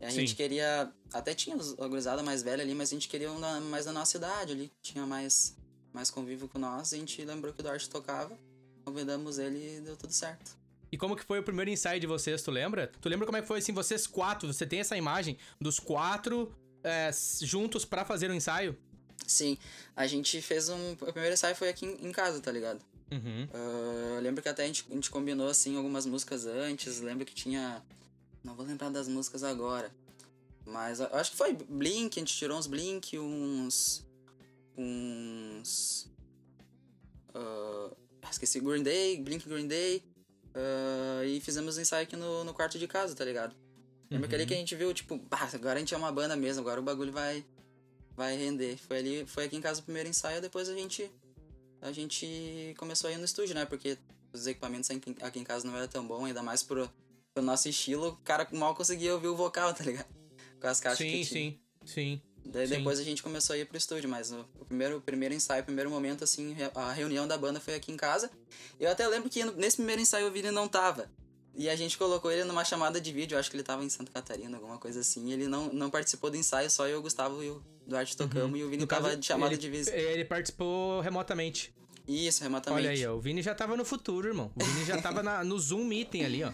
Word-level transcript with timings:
E 0.00 0.04
a 0.04 0.10
Sim. 0.10 0.16
gente 0.20 0.34
queria, 0.34 0.92
até 1.12 1.32
tinha 1.34 1.56
a 1.56 1.86
gurizada 1.88 2.22
mais 2.22 2.42
velha 2.42 2.62
ali, 2.62 2.74
mas 2.74 2.90
a 2.90 2.94
gente 2.94 3.08
queria 3.08 3.30
um 3.30 3.38
na- 3.38 3.60
mais 3.60 3.84
da 3.84 3.92
nossa 3.92 4.16
idade 4.16 4.52
ali, 4.52 4.68
que 4.82 4.92
tinha 4.92 5.06
mais, 5.06 5.56
mais 5.92 6.10
convívio 6.10 6.48
com 6.48 6.58
nós, 6.58 6.92
e 6.92 6.96
a 6.96 6.98
gente 6.98 7.24
lembrou 7.24 7.52
que 7.52 7.60
o 7.60 7.62
Duarte 7.62 7.88
tocava, 7.88 8.36
convidamos 8.84 9.38
ele 9.38 9.76
e 9.76 9.80
deu 9.80 9.96
tudo 9.96 10.12
certo. 10.12 10.56
E 10.90 10.98
como 10.98 11.16
que 11.16 11.24
foi 11.24 11.38
o 11.38 11.42
primeiro 11.42 11.70
ensaio 11.70 11.98
de 12.00 12.06
vocês, 12.06 12.42
tu 12.42 12.50
lembra? 12.50 12.92
Tu 13.00 13.08
lembra 13.08 13.24
como 13.24 13.38
é 13.38 13.40
que 13.40 13.46
foi 13.48 13.60
assim, 13.60 13.72
vocês 13.72 14.06
quatro? 14.06 14.52
Você 14.52 14.66
tem 14.66 14.80
essa 14.80 14.96
imagem 14.96 15.38
dos 15.60 15.78
quatro 15.80 16.52
é, 16.84 17.10
juntos 17.40 17.84
pra 17.84 18.04
fazer 18.04 18.28
o 18.28 18.34
ensaio? 18.34 18.76
Sim, 19.26 19.56
a 19.96 20.06
gente 20.06 20.42
fez 20.42 20.68
um. 20.68 20.92
O 20.92 20.96
primeiro 20.96 21.32
ensaio 21.32 21.54
foi 21.54 21.68
aqui 21.68 21.86
em 21.86 22.12
casa, 22.12 22.40
tá 22.40 22.50
ligado? 22.50 22.82
Uhum. 23.12 23.46
Eu 24.14 24.20
lembro 24.22 24.42
que 24.42 24.48
até 24.48 24.64
a 24.64 24.66
gente, 24.66 24.86
a 24.90 24.94
gente 24.94 25.10
combinou 25.10 25.48
assim 25.48 25.76
algumas 25.76 26.06
músicas 26.06 26.46
antes. 26.46 27.00
Lembro 27.00 27.26
que 27.26 27.34
tinha. 27.34 27.82
Não 28.42 28.54
vou 28.54 28.64
lembrar 28.64 28.88
das 28.88 29.06
músicas 29.06 29.44
agora. 29.44 29.94
Mas 30.64 31.00
eu 31.00 31.06
acho 31.12 31.32
que 31.32 31.36
foi 31.36 31.52
Blink, 31.52 32.18
a 32.18 32.20
gente 32.20 32.34
tirou 32.34 32.58
uns 32.58 32.66
Blink, 32.66 33.18
uns. 33.18 34.04
Uns. 34.76 36.10
ah, 37.34 37.90
esqueci 38.30 38.58
Green 38.60 38.82
Day, 38.82 39.20
Blink 39.20 39.46
Green 39.46 39.66
Day. 39.66 40.02
ah, 40.54 41.24
e 41.26 41.40
fizemos 41.40 41.76
um 41.76 41.80
ensaio 41.80 42.04
aqui 42.04 42.16
no, 42.16 42.44
no 42.44 42.54
quarto 42.54 42.78
de 42.78 42.86
casa, 42.88 43.14
tá 43.14 43.24
ligado? 43.24 43.54
Lembro 44.10 44.28
que 44.28 44.34
ali 44.34 44.44
que 44.44 44.52
a 44.52 44.56
gente 44.56 44.74
viu, 44.76 44.92
tipo, 44.92 45.16
"Bah, 45.16 45.48
agora 45.54 45.76
a 45.76 45.78
gente 45.78 45.94
é 45.94 45.96
uma 45.96 46.12
banda 46.12 46.36
mesmo, 46.36 46.60
agora 46.60 46.78
o 46.80 46.82
bagulho 46.82 47.10
vai, 47.12 47.44
vai 48.14 48.36
render. 48.36 48.76
Foi 48.76 48.98
ali, 48.98 49.26
foi 49.26 49.44
aqui 49.44 49.56
em 49.56 49.60
casa 49.60 49.80
o 49.80 49.82
primeiro 49.84 50.08
ensaio, 50.08 50.40
depois 50.40 50.68
a 50.68 50.74
gente 50.74 51.10
a 51.82 51.90
gente 51.92 52.74
começou 52.78 53.10
a 53.10 53.12
ir 53.12 53.18
no 53.18 53.24
estúdio, 53.24 53.54
né? 53.54 53.66
Porque 53.66 53.98
os 54.32 54.46
equipamentos 54.46 54.88
aqui, 54.90 55.38
em 55.38 55.44
casa 55.44 55.66
não 55.66 55.76
era 55.76 55.88
tão 55.88 56.06
bom, 56.06 56.24
ainda 56.24 56.42
mais 56.42 56.62
pro, 56.62 56.88
pro 57.34 57.42
nosso 57.42 57.68
estilo, 57.68 58.10
o 58.10 58.16
cara 58.18 58.46
mal 58.52 58.74
conseguia 58.74 59.12
ouvir 59.12 59.26
o 59.26 59.36
vocal, 59.36 59.74
tá 59.74 59.84
ligado? 59.84 60.06
Com 60.60 60.66
as 60.68 60.80
caixas 60.80 60.98
Sim, 60.98 61.12
que 61.12 61.24
tinha. 61.24 61.50
sim, 61.50 61.60
sim. 61.84 62.22
Daí 62.44 62.66
sim. 62.66 62.76
depois 62.76 62.98
a 62.98 63.02
gente 63.02 63.22
começou 63.22 63.54
a 63.54 63.58
ir 63.58 63.66
pro 63.66 63.76
estúdio, 63.76 64.08
mas 64.08 64.32
o, 64.32 64.44
primeiro, 64.64 64.98
o 64.98 65.00
primeiro 65.00 65.34
ensaio, 65.34 65.62
o 65.62 65.64
primeiro 65.64 65.90
momento, 65.90 66.24
assim, 66.24 66.56
a 66.74 66.92
reunião 66.92 67.26
da 67.26 67.36
banda 67.36 67.60
foi 67.60 67.74
aqui 67.74 67.92
em 67.92 67.96
casa. 67.96 68.30
Eu 68.78 68.90
até 68.90 69.06
lembro 69.06 69.28
que 69.28 69.44
nesse 69.44 69.76
primeiro 69.76 70.00
ensaio 70.00 70.28
o 70.28 70.30
Vini 70.30 70.50
não 70.50 70.68
tava. 70.68 71.10
E 71.54 71.68
a 71.68 71.76
gente 71.76 71.98
colocou 71.98 72.30
ele 72.32 72.44
numa 72.44 72.64
chamada 72.64 73.00
de 73.00 73.12
vídeo, 73.12 73.38
acho 73.38 73.50
que 73.50 73.56
ele 73.56 73.62
tava 73.62 73.84
em 73.84 73.88
Santa 73.88 74.10
Catarina, 74.10 74.56
alguma 74.56 74.78
coisa 74.78 75.00
assim. 75.00 75.32
Ele 75.32 75.46
não, 75.46 75.72
não 75.72 75.90
participou 75.90 76.30
do 76.30 76.36
ensaio, 76.36 76.70
só 76.70 76.88
eu, 76.88 76.98
o 76.98 77.02
Gustavo 77.02 77.42
e 77.42 77.50
o 77.50 77.62
Duarte 77.86 78.16
tocamos, 78.16 78.58
e 78.58 78.62
o 78.62 78.66
Vini 78.66 78.76
Uhum. 78.76 78.80
No 78.82 78.86
tava 78.86 79.08
caso, 79.08 79.16
de 79.20 79.26
chamada 79.26 79.52
ele, 79.54 79.60
de 79.60 79.70
visita. 79.70 79.96
Ele 79.96 80.24
participou 80.24 81.00
remotamente. 81.00 81.74
Isso, 82.06 82.42
remotamente. 82.42 82.86
Olha 82.86 82.90
aí, 82.90 83.06
ó. 83.06 83.14
O 83.14 83.20
Vini 83.20 83.42
já 83.42 83.54
tava 83.54 83.76
no 83.76 83.84
futuro, 83.84 84.28
irmão. 84.28 84.50
O 84.56 84.64
Vini 84.64 84.84
já 84.84 85.00
tava 85.00 85.22
na- 85.22 85.44
no 85.44 85.58
Zoom 85.58 85.84
Meeting 85.84 86.22
ali, 86.24 86.42
ó. 86.44 86.52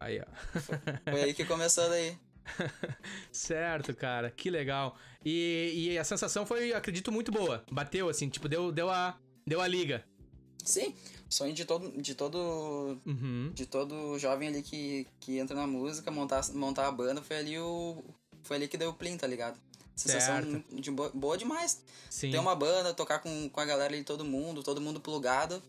Aí, 0.00 0.20
ó. 0.20 1.10
Foi 1.10 1.22
aí 1.22 1.34
que 1.34 1.44
começou 1.44 1.88
daí. 1.88 2.16
Certo, 3.32 3.94
cara. 3.94 4.30
Que 4.30 4.50
legal. 4.50 4.96
E, 5.24 5.72
e 5.92 5.98
a 5.98 6.04
sensação 6.04 6.44
foi, 6.44 6.72
acredito, 6.72 7.10
muito 7.10 7.32
boa. 7.32 7.64
Bateu, 7.70 8.08
assim, 8.08 8.28
tipo, 8.28 8.48
deu, 8.48 8.70
deu, 8.70 8.90
a, 8.90 9.18
deu 9.46 9.60
a 9.60 9.66
liga. 9.66 10.04
Sim, 10.62 10.94
o 11.30 11.32
sonho 11.34 11.52
de 11.54 11.64
todo, 11.64 11.90
de 12.00 12.14
todo, 12.14 12.98
Uhum. 13.06 13.50
de 13.54 13.66
todo 13.66 14.18
jovem 14.18 14.48
ali 14.48 14.62
que, 14.62 15.06
que 15.20 15.38
entra 15.38 15.54
na 15.56 15.66
música, 15.66 16.10
montar, 16.10 16.42
montar 16.54 16.86
a 16.88 16.92
banda, 16.92 17.20
foi 17.22 17.36
ali 17.36 17.58
o, 17.58 18.02
foi 18.42 18.56
ali 18.56 18.68
que 18.68 18.76
deu 18.78 18.90
o 18.90 18.94
plim, 18.94 19.16
tá 19.16 19.26
ligado? 19.26 19.58
Sensação 19.94 20.62
de 20.72 20.90
boa, 20.90 21.10
boa 21.14 21.38
demais. 21.38 21.82
Sim. 22.10 22.30
Ter 22.30 22.38
uma 22.38 22.54
banda, 22.54 22.92
tocar 22.92 23.20
com, 23.20 23.48
com 23.48 23.60
a 23.60 23.64
galera 23.64 23.94
ali, 23.94 24.02
todo 24.02 24.24
mundo, 24.24 24.62
todo 24.62 24.80
mundo 24.80 25.00
plugado, 25.00 25.62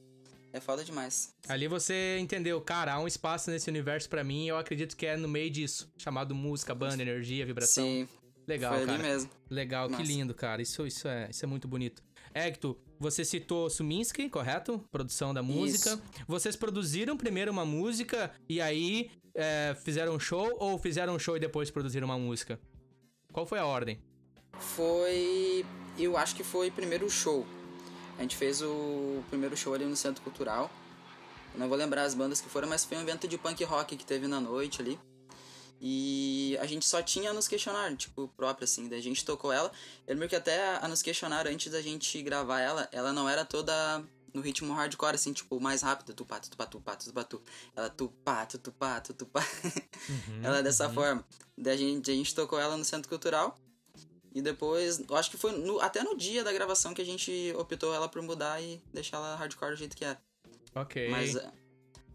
é 0.51 0.59
foda 0.59 0.83
demais. 0.83 1.33
Ali 1.47 1.67
você 1.67 2.17
entendeu, 2.19 2.59
cara, 2.61 2.93
há 2.93 2.99
um 2.99 3.07
espaço 3.07 3.51
nesse 3.51 3.69
universo 3.69 4.09
pra 4.09 4.23
mim 4.23 4.45
e 4.45 4.47
eu 4.47 4.57
acredito 4.57 4.95
que 4.95 5.05
é 5.05 5.15
no 5.15 5.27
meio 5.27 5.49
disso. 5.49 5.91
Chamado 5.97 6.33
música, 6.33 6.73
banda, 6.73 7.01
energia, 7.01 7.45
vibração. 7.45 7.83
Sim, 7.83 8.07
Legal, 8.47 8.75
Foi 8.75 8.85
cara. 8.85 8.99
ali 8.99 9.03
mesmo. 9.03 9.29
Legal, 9.49 9.89
Massa. 9.89 10.03
que 10.03 10.07
lindo, 10.07 10.33
cara. 10.33 10.61
Isso, 10.61 10.85
isso, 10.85 11.07
é, 11.07 11.29
isso 11.29 11.43
é 11.43 11.47
muito 11.47 11.67
bonito. 11.67 12.03
Hector, 12.33 12.77
você 12.99 13.23
citou 13.25 13.69
Suminsky, 13.69 14.29
correto? 14.29 14.79
Produção 14.91 15.33
da 15.33 15.41
música. 15.41 15.99
Vocês 16.27 16.55
produziram 16.55 17.17
primeiro 17.17 17.51
uma 17.51 17.65
música 17.65 18.31
e 18.47 18.61
aí 18.61 19.09
é, 19.33 19.75
fizeram 19.83 20.15
um 20.15 20.19
show 20.19 20.55
ou 20.59 20.77
fizeram 20.77 21.15
um 21.15 21.19
show 21.19 21.37
e 21.37 21.39
depois 21.39 21.71
produziram 21.71 22.05
uma 22.05 22.19
música? 22.19 22.59
Qual 23.31 23.45
foi 23.45 23.59
a 23.59 23.65
ordem? 23.65 23.99
Foi. 24.59 25.65
Eu 25.97 26.17
acho 26.17 26.35
que 26.35 26.43
foi 26.43 26.69
primeiro 26.71 27.09
show. 27.09 27.45
A 28.17 28.21
gente 28.21 28.35
fez 28.35 28.61
o 28.61 29.23
primeiro 29.29 29.55
show 29.55 29.73
ali 29.73 29.85
no 29.85 29.95
Centro 29.95 30.21
Cultural. 30.23 30.69
Eu 31.53 31.59
não 31.59 31.69
vou 31.69 31.77
lembrar 31.77 32.03
as 32.03 32.13
bandas 32.13 32.41
que 32.41 32.49
foram, 32.49 32.67
mas 32.67 32.83
foi 32.83 32.97
um 32.97 33.01
evento 33.01 33.27
de 33.27 33.37
punk 33.37 33.63
rock 33.63 33.95
que 33.95 34.05
teve 34.05 34.27
na 34.27 34.39
noite 34.39 34.81
ali. 34.81 34.99
E 35.79 36.57
a 36.61 36.65
gente 36.65 36.87
só 36.87 37.01
tinha 37.01 37.31
a 37.31 37.33
nos 37.33 37.47
questionar, 37.47 37.95
tipo, 37.95 38.27
própria, 38.29 38.65
assim. 38.65 38.87
Daí 38.87 38.99
a 38.99 39.03
gente 39.03 39.25
tocou 39.25 39.51
ela. 39.51 39.71
Eu 40.07 40.13
lembro 40.13 40.29
que 40.29 40.35
até 40.35 40.77
a 40.77 40.87
nos 40.87 41.01
questionar, 41.01 41.47
antes 41.47 41.71
da 41.71 41.81
gente 41.81 42.21
gravar 42.21 42.61
ela, 42.61 42.87
ela 42.91 43.11
não 43.11 43.27
era 43.27 43.43
toda 43.43 44.03
no 44.33 44.41
ritmo 44.41 44.73
hardcore, 44.73 45.15
assim, 45.15 45.33
tipo, 45.33 45.59
mais 45.59 45.81
rápido. 45.81 46.13
Tupá, 46.13 46.39
tupá, 46.39 46.65
tupá, 46.65 46.95
tupá, 46.95 47.23
tu. 47.23 47.41
Ela 47.75 47.89
tupá, 47.89 48.45
tupá, 48.45 49.01
tupá. 49.01 49.45
ela 50.43 50.59
é 50.59 50.63
dessa 50.63 50.89
forma. 50.89 51.25
Daí 51.57 51.73
a 51.73 51.77
gente, 51.77 52.11
a 52.11 52.13
gente 52.13 52.33
tocou 52.33 52.59
ela 52.59 52.75
no 52.77 52.85
Centro 52.85 53.09
Cultural. 53.09 53.57
E 54.35 54.41
depois, 54.41 54.99
eu 55.09 55.15
acho 55.15 55.31
que 55.31 55.37
foi 55.37 55.53
no- 55.53 55.79
até 55.79 56.03
no 56.03 56.15
dia 56.17 56.43
da 56.43 56.51
gravação 56.51 56.93
que 56.93 57.01
a 57.01 57.05
gente 57.05 57.53
optou 57.57 57.95
ela 57.95 58.09
por 58.09 58.21
mudar 58.21 58.61
e 58.61 58.81
deixar 58.93 59.15
ela 59.17 59.35
hardcore 59.37 59.71
do 59.71 59.77
jeito 59.77 59.95
que 59.95 60.03
é. 60.03 60.17
Ok. 60.75 61.09
Mas, 61.09 61.37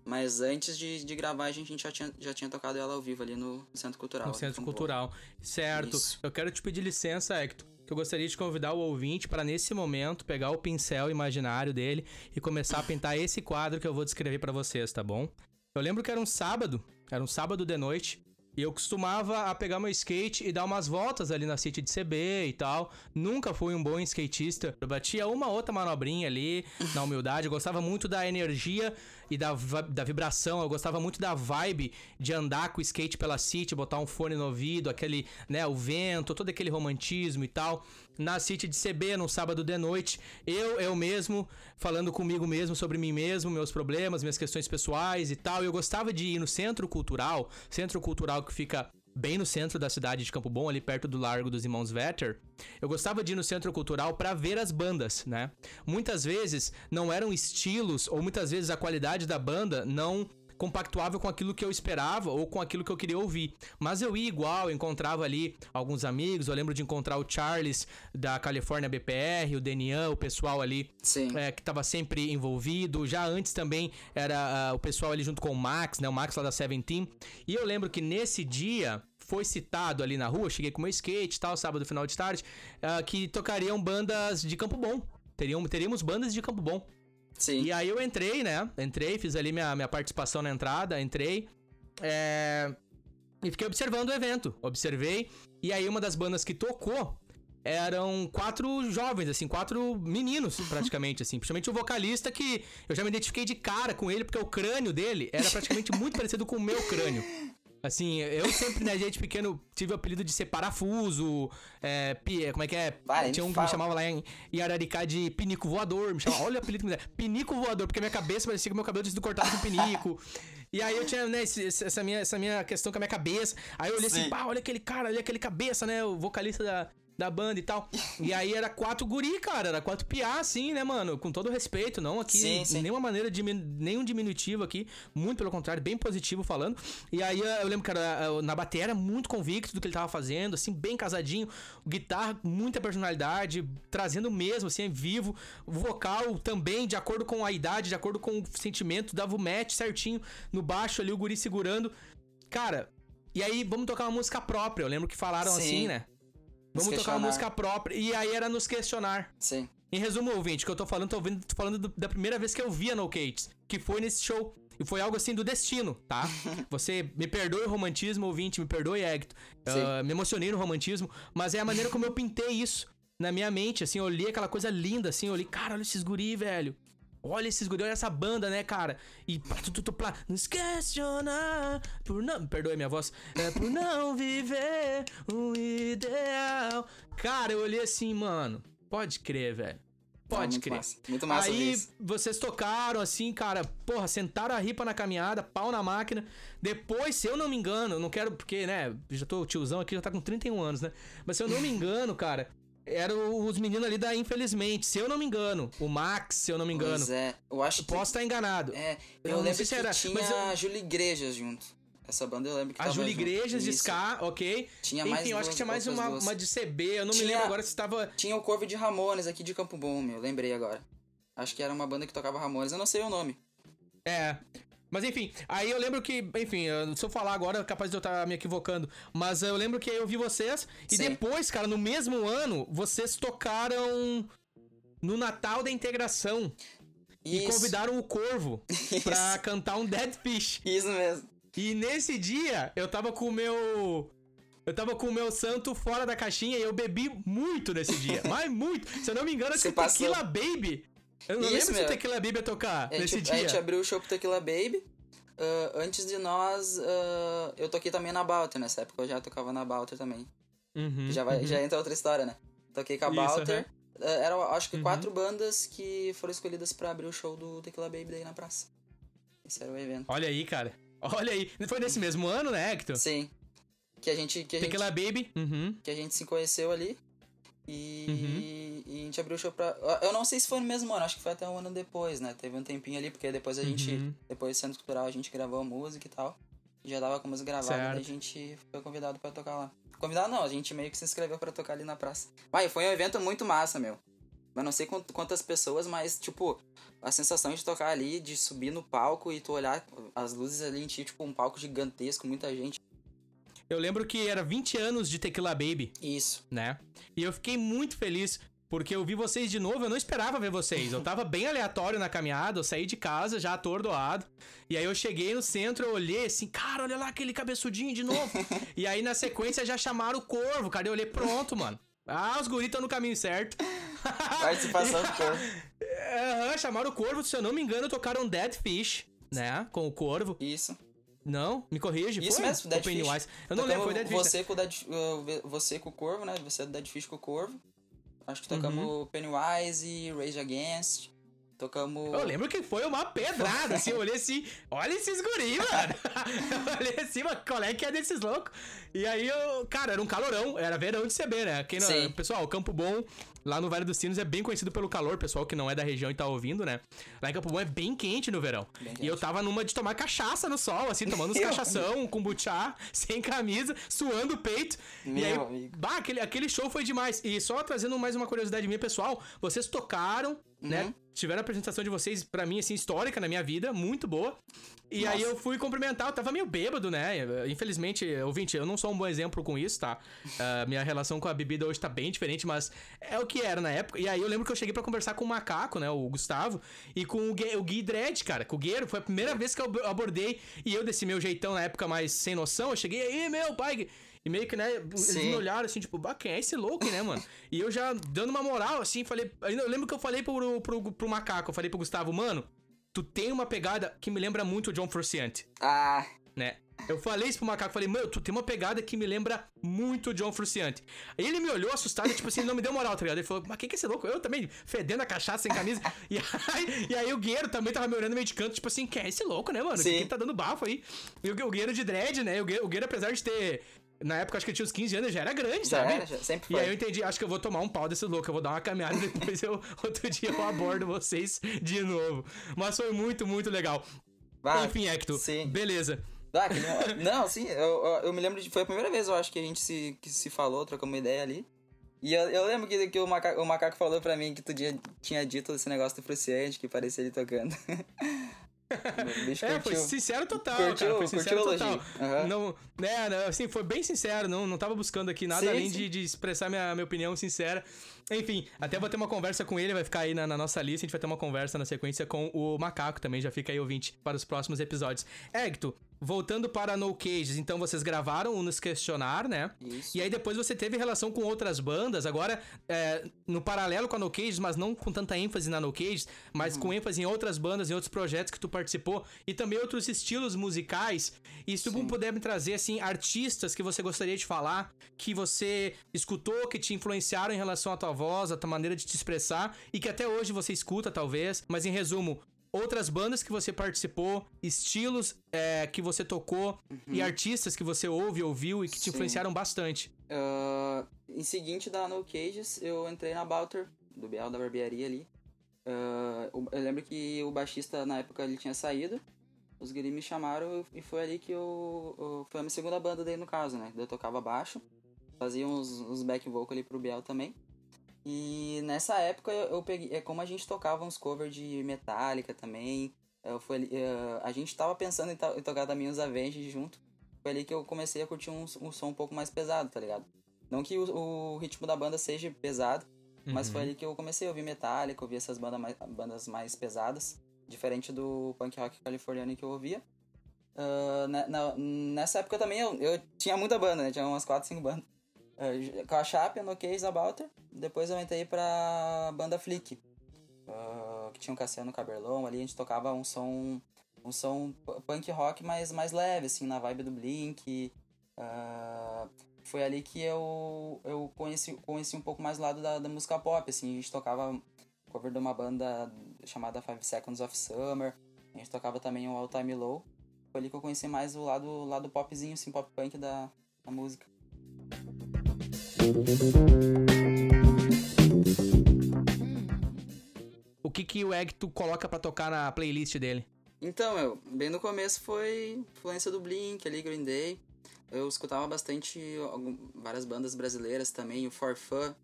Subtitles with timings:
[0.04, 3.22] mas antes de, de gravar, a gente já tinha, já tinha tocado ela ao vivo
[3.22, 4.28] ali no Centro Cultural.
[4.28, 5.10] No Centro Cultural.
[5.40, 5.96] Certo.
[5.96, 6.18] Isso.
[6.22, 9.72] Eu quero te pedir licença, Hector, que eu gostaria de convidar o ouvinte para nesse
[9.72, 12.04] momento pegar o pincel imaginário dele
[12.36, 15.26] e começar a pintar esse quadro que eu vou descrever para vocês, tá bom?
[15.74, 18.22] Eu lembro que era um sábado, era um sábado de noite,
[18.60, 21.90] e eu costumava a pegar meu skate e dar umas voltas ali na City de
[21.90, 22.92] CB e tal.
[23.14, 24.76] Nunca fui um bom skatista.
[24.78, 27.46] Eu batia uma outra manobrinha ali, na humildade.
[27.46, 28.94] Eu gostava muito da energia
[29.30, 29.54] e da,
[29.88, 30.60] da vibração.
[30.60, 34.34] Eu gostava muito da vibe de andar com o skate pela City, botar um fone
[34.34, 37.86] no ouvido, aquele, né, o vento, todo aquele romantismo e tal.
[38.18, 42.98] Na City de CB, num sábado de noite, eu, eu mesmo, falando comigo mesmo sobre
[42.98, 45.64] mim mesmo, meus problemas, minhas questões pessoais e tal.
[45.64, 49.90] Eu gostava de ir no centro cultural, centro cultural que fica bem no centro da
[49.90, 52.38] cidade de Campo Bom, ali perto do Largo dos Irmãos Vetter.
[52.80, 55.50] Eu gostava de ir no centro cultural pra ver as bandas, né?
[55.86, 60.28] Muitas vezes não eram estilos ou muitas vezes a qualidade da banda não
[60.60, 63.54] compactuava com aquilo que eu esperava ou com aquilo que eu queria ouvir.
[63.78, 67.88] Mas eu ia igual, eu encontrava ali alguns amigos, eu lembro de encontrar o Charles
[68.14, 70.90] da Califórnia BPR, o Denian, o pessoal ali
[71.34, 73.06] é, que tava sempre envolvido.
[73.06, 76.06] Já antes também era ah, o pessoal ali junto com o Max, né?
[76.06, 77.08] O Max lá da Seventeen.
[77.48, 81.38] E eu lembro que nesse dia foi citado ali na rua, cheguei com meu skate
[81.38, 82.44] e tal, sábado, final de tarde,
[82.82, 85.00] ah, que tocariam bandas de Campo Bom.
[85.38, 86.86] Teriam, teríamos bandas de Campo Bom.
[87.40, 87.62] Sim.
[87.62, 88.70] E aí eu entrei, né?
[88.78, 91.48] Entrei, fiz ali minha, minha participação na entrada, entrei.
[92.02, 92.72] é,
[93.42, 94.54] E fiquei observando o evento.
[94.62, 95.28] Observei.
[95.62, 97.18] E aí uma das bandas que tocou
[97.64, 101.38] eram quatro jovens, assim, quatro meninos, praticamente, assim.
[101.38, 104.92] Principalmente o vocalista que eu já me identifiquei de cara com ele, porque o crânio
[104.92, 107.22] dele era praticamente muito parecido com o meu crânio.
[107.82, 112.62] Assim, eu sempre, né, desde pequeno, tive o apelido de ser parafuso, é, pi- como
[112.62, 112.98] é que é?
[113.06, 113.68] Vai, Tinha um que me fala.
[113.68, 116.96] chamava lá em, em Araricá de pinico voador, me chamava, olha o apelido que me
[116.96, 120.20] deram, pinico voador, porque minha cabeça parecia que meu cabelo tinha sido cortado com pinico.
[120.72, 123.56] E aí eu tinha, né, esse- essa, minha, essa minha questão com a minha cabeça.
[123.78, 124.28] Aí eu olhei assim, Sim.
[124.30, 126.88] pá, olha aquele cara, olha aquele cabeça, né, o vocalista da,
[127.20, 127.88] da banda e tal.
[128.20, 131.16] E aí era quatro guri, cara, era quatro piá, assim, né, mano?
[131.16, 132.82] Com todo respeito, não aqui, Sim, sim.
[132.82, 136.76] nenhuma maneira, de nenhum diminutivo aqui, muito pelo contrário, bem positivo falando.
[137.10, 139.94] E aí eu lembro que era, eh, na bateria era muito convicto do que ele
[139.94, 141.48] tava fazendo, assim, bem casadinho,
[141.88, 145.34] guitarra, muita personalidade, trazendo mesmo, assim, vivo,
[145.66, 149.72] vocal também, de acordo com a idade, de acordo com o sentimento, dava o match
[149.72, 150.20] certinho
[150.52, 151.90] no baixo ali, o guri segurando.
[152.50, 152.90] Cara,
[153.34, 155.58] e aí vamos tocar uma música própria, eu lembro que falaram Sim.
[155.58, 156.04] assim, né?
[156.74, 157.94] Vamos tocar uma música própria.
[157.94, 159.32] E aí era nos questionar.
[159.38, 159.68] Sim.
[159.92, 162.54] Em resumo, ouvinte, que eu tô falando, tô, ouvindo, tô falando do- da primeira vez
[162.54, 164.54] que eu vi a No Cates, que foi nesse show.
[164.78, 166.22] E foi algo assim do destino, tá?
[166.70, 169.36] Você me perdoe o romantismo, ouvinte, me perdoe, Hector.
[169.66, 169.80] Sim.
[169.84, 173.50] Ah, me emocionei no romantismo, mas é a maneira como eu pintei isso na minha
[173.50, 176.74] mente, assim, eu olhei aquela coisa linda, assim, eu olhei, cara, olha esses guri, velho.
[177.22, 178.96] Olha esses guri, olha essa banda, né, cara?
[179.28, 182.46] E plá, tu, tu, tu, plá, nos questionar por não.
[182.46, 183.12] Perdoe minha voz.
[183.34, 186.86] É por não viver o ideal.
[187.16, 188.62] Cara, eu olhei assim, mano.
[188.88, 189.78] Pode crer, velho.
[190.30, 190.76] Pode muito crer.
[190.76, 190.96] Massa.
[191.08, 191.92] Muito massa Aí isso.
[191.98, 196.24] vocês tocaram assim, cara, porra, sentaram a ripa na caminhada, pau na máquina.
[196.62, 200.00] Depois, se eu não me engano, não quero, porque, né, já tô tiozão aqui, já
[200.00, 200.92] tá com 31 anos, né?
[201.26, 202.48] Mas se eu não me engano, cara,
[202.86, 205.70] eram os meninos ali da Infelizmente, se eu não me engano.
[205.80, 206.96] O Max, se eu não me engano.
[206.96, 207.34] Pois é.
[207.50, 207.88] Eu acho que...
[207.92, 208.74] Posso estar enganado.
[208.74, 211.64] É, Eu eu, não lembro se que era, tinha mas eu- a Júlia Igrejas junto.
[212.08, 213.20] Essa banda eu lembro que A tava Júlia junto.
[213.22, 213.70] Igrejas de.
[213.72, 214.68] Ska, ok.
[214.82, 216.22] Tinha Enfim, mais eu acho que tinha mais uma, duas.
[216.24, 218.08] uma de CB, eu não me Tinha- lembro agora se tava.
[218.16, 220.18] Tinha o Corvo de Ramones aqui de Campo Bom, meu.
[220.18, 220.80] Lembrei agora.
[221.36, 222.72] Acho que era uma banda que tocava Ramones.
[222.72, 223.38] Eu não sei o nome.
[224.04, 224.36] É.
[224.90, 228.00] Mas enfim, aí eu lembro que, enfim, se eu falar agora, é capaz de eu
[228.00, 228.88] estar me equivocando.
[229.12, 230.66] Mas eu lembro que eu vi vocês.
[230.90, 231.10] E Sim.
[231.10, 234.28] depois, cara, no mesmo ano, vocês tocaram
[235.00, 236.52] no Natal da Integração.
[237.24, 237.46] E Isso.
[237.52, 238.62] convidaram o Corvo
[239.04, 240.60] pra cantar um Dead Fish.
[240.64, 241.28] Isso mesmo.
[241.56, 244.10] E nesse dia, eu tava com o meu.
[244.66, 248.22] Eu tava com o meu santo fora da caixinha e eu bebi muito nesse dia.
[248.28, 248.88] mas muito.
[249.04, 250.84] Se eu não me engano, acho Você que passou- Tequila Baby.
[251.28, 253.48] Eu não Isso, lembro se o Tequila Baby ia tocar A nesse gente, a dia.
[253.48, 254.82] gente abriu o show pro Tequila Baby.
[255.38, 258.60] Ah, antes de nós, ah, eu toquei também na Balter.
[258.60, 260.26] Nessa época eu já tocava na Balter também.
[260.74, 261.46] Uhum, já, vai, uhum.
[261.46, 262.36] já entra outra história, né?
[262.72, 263.66] Toquei com a Isso, Balter.
[264.00, 264.82] Ah, eram, acho que Uhum.
[264.82, 268.66] quatro bandas que foram escolhidas pra abrir o show do Tequila Baby daí na praça.
[269.44, 270.06] Esse era o evento.
[270.08, 270.72] Olha aí, cara.
[271.00, 271.50] Olha aí.
[271.66, 272.96] Foi nesse mesmo ano, né, Hector?
[272.96, 273.28] Sim.
[274.00, 275.30] Que a gente, que a gente, Tequila Baby.
[275.36, 275.76] Uhum.
[275.82, 276.96] que a gente se conheceu ali.
[277.72, 278.82] E, Uhum.
[278.94, 279.76] e a gente abriu o show pra.
[280.02, 282.18] Eu não sei se foi no mesmo ano, acho que foi até um ano depois,
[282.20, 282.34] né?
[282.36, 283.92] Teve um tempinho ali, porque depois a gente.
[283.92, 284.14] Uhum.
[284.28, 286.36] Depois do Centro Cultural a gente gravou a música e tal.
[286.84, 287.92] Já tava com a música gravada, Certo.
[287.92, 289.70] daí a gente foi convidado pra tocar lá.
[289.98, 292.28] Convidado não, a gente meio que se inscreveu pra tocar ali na praça.
[292.50, 293.98] Vai, foi um evento muito massa, meu.
[294.54, 296.58] Mas não sei quant- quantas pessoas, mas, tipo,
[297.02, 300.82] a sensação de tocar ali, de subir no palco e tu olhar as luzes ali
[300.82, 302.80] em ti, tipo, um palco gigantesco, muita gente.
[303.70, 306.44] Eu lembro que era 20 anos de Tequila Baby, Isso.
[306.50, 306.76] né?
[307.16, 309.84] E eu fiquei muito feliz porque eu vi vocês de novo.
[309.84, 310.92] Eu não esperava ver vocês.
[310.92, 312.58] Eu tava bem aleatório na caminhada.
[312.58, 314.26] Eu saí de casa já atordoado.
[314.68, 318.02] E aí eu cheguei no centro, eu olhei assim, cara, olha lá aquele cabeçudinho de
[318.02, 318.30] novo.
[318.76, 320.88] e aí na sequência já chamaram o corvo, cara.
[320.88, 321.78] Eu olhei, pronto, mano.
[322.08, 323.56] Ah, os guris estão no caminho certo.
[324.40, 325.38] Participação do corpo.
[326.12, 329.68] Aham, chamaram o corvo, se eu não me engano, tocaram Dead Fish, né?
[329.70, 330.36] Com o corvo.
[330.40, 330.76] Isso.
[331.24, 332.20] Não, me corrige.
[332.20, 332.46] Isso foi?
[332.46, 332.82] mesmo, Dead.
[332.82, 333.28] Fish.
[333.48, 334.16] Eu não lembro, foi Dead Tocamos Fish.
[334.16, 334.24] né?
[334.24, 336.34] você com, o Dead, uh, você com o Corvo, né?
[336.44, 337.60] Você é do Dead Fish com o Corvo.
[338.26, 339.06] Acho que tocamos Uhum.
[339.06, 341.10] Pennywise e Rage Against.
[341.58, 342.14] Tocamos...
[342.14, 345.94] Eu lembro que foi uma pedrada, assim, eu olhei assim, olha esses guri, mano.
[346.66, 348.50] eu olhei assim, mas qual é que é desses loucos?
[348.94, 351.62] E aí, eu, cara, era um calorão, era verão de CB, né?
[351.64, 352.10] Quem não, Sim.
[352.12, 353.04] pessoal, Campo Bom,
[353.44, 355.82] lá no Vale dos Sinos, é bem conhecido pelo calor, pessoal que não é da
[355.82, 356.80] região e tá ouvindo, né?
[357.22, 358.66] Lá em Campo Bom é bem quente no verão.
[358.80, 359.20] Bem E eu quente.
[359.20, 363.20] tava numa de tomar cachaça no sol, assim, tomando uns Meu cachação, com buchá, sem
[363.20, 364.76] camisa, suando o peito.
[365.04, 365.76] e Meu aí, amigo.
[365.78, 367.20] bah, aquele, aquele show foi demais.
[367.24, 370.84] E só trazendo mais uma curiosidade minha, pessoal, vocês tocaram, né?
[370.84, 370.94] Uhum.
[371.12, 374.38] Tiveram a apresentação de vocês, pra mim, assim, histórica na minha vida, muito boa.
[374.90, 375.16] E Nossa.
[375.16, 377.14] aí eu fui cumprimentar, eu tava meio bêbado, né?
[377.48, 379.98] Infelizmente, ouvinte, eu não sou um bom exemplo com isso, tá?
[380.40, 383.60] Ah, minha relação com a bebida hoje tá bem diferente, mas é o que era
[383.60, 384.00] na época.
[384.00, 385.90] E aí eu lembro que eu cheguei pra conversar com o Macaco, né?
[385.90, 386.60] O Gustavo,
[386.96, 388.86] e com o Gui, o Gui Dredd, cara, com o Gueiro.
[388.86, 392.12] Foi a primeira vez que eu abordei, e eu desse meu jeitão na época mais
[392.12, 393.86] sem noção, eu cheguei aí, meu pai...
[394.24, 395.30] E meio que, né, eles Sim.
[395.30, 397.22] me olharam assim, tipo, bah, quem é esse louco, né, mano?
[397.50, 399.32] E eu já dando uma moral, assim, falei.
[399.40, 402.44] Eu lembro que eu falei pro, pro, pro macaco, eu falei pro Gustavo, mano,
[402.92, 406.04] tu tem uma pegada que me lembra muito o John Frusciante, Ah,
[406.36, 406.58] né?
[406.88, 410.10] Eu falei isso pro macaco, falei, mano, tu tem uma pegada que me lembra muito
[410.10, 410.82] o John Frusciante.
[411.16, 413.18] Aí ele me olhou assustado, tipo assim, ele não me deu moral, tá ligado?
[413.18, 414.06] Ele falou, mas quem que é esse louco?
[414.06, 415.80] Eu também, fedendo a cachaça sem camisa.
[416.10, 418.86] e, aí, e aí o Guerreiro também tava me olhando meio de canto, tipo assim,
[418.86, 419.76] quem é esse louco, né, mano?
[419.76, 419.98] Sim.
[419.98, 420.82] Quem tá dando bafo aí?
[421.22, 422.40] E o, o Guerreiro de dread, né?
[422.40, 423.62] O Guerreiro, o Guerreiro, apesar de ter.
[424.02, 425.92] Na época, acho que ele tinha uns 15 anos, já era grande, já sabe?
[425.92, 426.60] era, já, sempre E foi.
[426.62, 428.50] aí eu entendi, acho que eu vou tomar um pau desse louco, eu vou dar
[428.50, 432.24] uma caminhada e depois eu, outro dia eu abordo vocês de novo.
[432.56, 433.84] Mas foi muito, muito legal.
[434.42, 434.64] Vai.
[434.66, 435.46] Enfim, Hector, sim.
[435.46, 436.02] beleza.
[436.32, 436.48] Ah,
[437.02, 438.48] não, sim, eu, eu, eu me lembro de.
[438.48, 440.98] Foi a primeira vez, eu acho, que a gente se, que se falou, trocamos uma
[440.98, 441.44] ideia ali.
[442.02, 444.54] E eu, eu lembro que, que o, macaco, o macaco falou pra mim que tu
[444.54, 447.54] tinha, tinha dito esse negócio do Fruciante, que parecia ele tocando.
[449.42, 450.98] É, foi sincero total, Curtiu- cara.
[450.98, 451.80] Foi sincero total.
[452.00, 452.26] Aham.
[452.28, 455.70] Não, né, né, assim, foi bem sincero, não, não tava buscando aqui nada Sim, além
[455.70, 455.76] sim.
[455.78, 457.64] De, de expressar minha, minha opinião sincera.
[458.10, 460.84] Enfim, até vou ter uma conversa com ele, vai ficar aí na, na nossa lista,
[460.84, 463.60] a gente vai ter uma conversa na sequência com o Macaco também, já fica aí
[463.60, 465.06] ouvinte para os próximos episódios.
[465.32, 469.50] Hector, voltando para No Cages, então vocês gravaram o Nos Questionar, né?
[469.60, 469.98] Isso.
[469.98, 473.98] E aí depois você teve relação com outras bandas, agora é, no paralelo com a
[473.98, 477.36] No Cages, mas não com tanta ênfase na No Cages, mas com ênfase em outras
[477.36, 481.12] bandas, em outros projetos que tu participou e também outros estilos musicais.
[481.46, 481.86] E se tu Sim.
[481.86, 486.72] puder me trazer, assim, artistas que você gostaria de falar, que você escutou, que te
[486.72, 490.06] influenciaram em relação à tua voz, à tua maneira de te expressar e que até
[490.06, 492.20] hoje você escuta, talvez, mas em resumo.
[492.52, 496.58] Outras bandas que você participou, estilos é, que você tocou
[496.88, 498.90] e artistas que você ouve, ouviu e que te Sim.
[498.90, 499.92] influenciaram bastante.
[500.08, 505.06] Ah, em seguinte da No Cages, eu entrei na Balter, do Biel da barbearia ali.
[506.32, 509.00] O- eu lembro que o baixista na época ele tinha saído.
[509.60, 513.04] Os guris me chamaram e foi ali que eu, eu- Foi a minha segunda banda
[513.04, 513.72] daí no caso, né?
[513.76, 514.60] Eu tocava baixo,
[515.18, 517.32] fazia uns, uns back vocal ali pro Biel também.
[518.04, 519.90] E nessa época eu, eu peguei.
[519.92, 522.94] É como a gente tocava uns covers de Metallica também.
[523.22, 526.80] Eu ali- eh, a gente tava pensando em, to- em tocar também os Avenged junto.
[527.22, 529.78] Foi ali que eu comecei a curtir um, um som um pouco mais pesado, tá
[529.78, 530.04] ligado?
[530.50, 532.86] Não que o, o ritmo da banda seja pesado,
[533.26, 533.52] mas Uhum.
[533.52, 537.20] foi ali que eu comecei a ouvir Metallica, ouvir essas bandas mais, bandas mais pesadas,
[537.46, 539.82] diferente do punk rock californiano que eu ouvia.
[540.56, 543.92] Uh, na, na, nessa época também eu, eu tinha muita banda, né?
[543.92, 544.84] Tinha umas 4, 5 bandas.
[545.40, 549.80] Uh, com a Chape, no Case About Depois eu entrei pra banda Flick.
[550.46, 553.60] Uh, que tinha um Cassiano Caberlão ali, a gente tocava um som.
[554.04, 554.52] Um som
[554.86, 557.72] punk rock mais, mais leve, assim, na vibe do Blink.
[558.16, 559.08] Uh,
[559.44, 563.18] foi ali que eu, eu conheci, conheci um pouco mais o lado da, da música
[563.18, 564.40] pop, assim, a gente tocava
[564.90, 565.92] cover de uma banda
[566.24, 567.96] chamada Five Seconds of Summer,
[568.34, 569.84] a gente tocava também o All Time Low,
[570.30, 573.30] foi ali que eu conheci mais o lado, lado popzinho, assim, pop punk da,
[573.64, 574.09] da música.
[580.62, 583.26] O que que o Egg coloca para tocar na playlist dele?
[583.60, 587.38] Então, eu, bem no começo foi influência do Blink, ali, Green Day.
[587.90, 589.00] Eu escutava bastante
[589.74, 591.94] várias bandas brasileiras também, o For Fun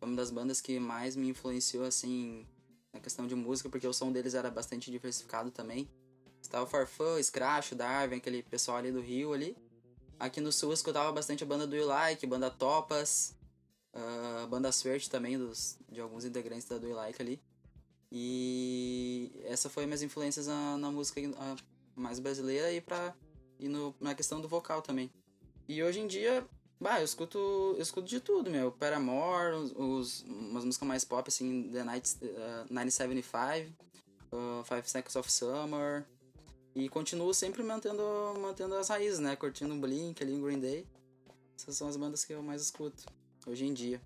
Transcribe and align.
foi 0.00 0.08
uma 0.08 0.16
das 0.16 0.30
bandas 0.30 0.62
que 0.62 0.80
mais 0.80 1.14
me 1.14 1.28
influenciou, 1.28 1.84
assim, 1.84 2.46
na 2.90 2.98
questão 2.98 3.26
de 3.26 3.34
música, 3.34 3.68
porque 3.68 3.86
o 3.86 3.92
som 3.92 4.10
deles 4.10 4.32
era 4.32 4.50
bastante 4.50 4.90
diversificado 4.90 5.50
também. 5.50 5.88
Estava 6.40 6.66
Farfã, 6.66 7.22
Scratch, 7.22 7.72
Darwin, 7.72 8.16
aquele 8.16 8.42
pessoal 8.42 8.78
ali 8.78 8.90
do 8.90 9.00
Rio 9.00 9.34
ali. 9.34 9.54
Aqui 10.20 10.38
no 10.38 10.52
sul 10.52 10.68
eu 10.68 10.74
escutava 10.74 11.10
bastante 11.10 11.42
a 11.42 11.46
banda 11.46 11.66
do 11.66 11.74
You 11.74 11.86
Like, 11.86 12.26
banda 12.26 12.50
Topas, 12.50 13.34
uh, 13.94 14.46
banda 14.48 14.70
Swert 14.70 15.08
também, 15.08 15.38
dos, 15.38 15.78
de 15.90 15.98
alguns 15.98 16.26
integrantes 16.26 16.68
da 16.68 16.76
do 16.76 16.86
You 16.86 16.94
Like 16.94 17.22
ali. 17.22 17.40
E 18.12 19.32
essa 19.44 19.70
foi 19.70 19.86
minhas 19.86 20.02
influências 20.02 20.46
na, 20.46 20.76
na 20.76 20.90
música 20.90 21.22
uh, 21.22 21.56
mais 21.96 22.18
brasileira 22.18 22.70
e, 22.70 22.82
pra, 22.82 23.14
e 23.58 23.66
no, 23.66 23.94
na 23.98 24.14
questão 24.14 24.42
do 24.42 24.46
vocal 24.46 24.82
também. 24.82 25.10
E 25.66 25.82
hoje 25.82 26.00
em 26.00 26.06
dia, 26.06 26.46
bah, 26.78 27.00
eu 27.00 27.04
escuto, 27.06 27.38
eu 27.38 27.80
escuto 27.80 28.06
de 28.06 28.20
tudo, 28.20 28.50
meu. 28.50 28.70
Paramore, 28.72 29.54
os, 29.54 29.72
os, 29.74 30.20
umas 30.24 30.66
músicas 30.66 30.86
mais 30.86 31.02
pop, 31.02 31.26
assim, 31.26 31.70
The 31.72 31.82
Night, 31.82 32.14
uh, 32.22 32.66
975, 32.68 33.72
uh, 34.32 34.64
Five 34.64 34.90
Seconds 34.90 35.16
of 35.16 35.32
Summer. 35.32 36.04
E 36.74 36.88
continuo 36.88 37.34
sempre 37.34 37.62
mantendo, 37.62 38.02
mantendo 38.40 38.74
as 38.76 38.88
raízes, 38.88 39.18
né? 39.18 39.34
Curtindo 39.34 39.74
Blink 39.74 40.22
ali, 40.22 40.40
Green 40.40 40.60
Day. 40.60 40.86
Essas 41.56 41.76
são 41.76 41.88
as 41.88 41.96
bandas 41.96 42.24
que 42.24 42.32
eu 42.32 42.42
mais 42.42 42.62
escuto 42.62 43.04
hoje 43.46 43.66
em 43.66 43.74
dia. 43.74 44.00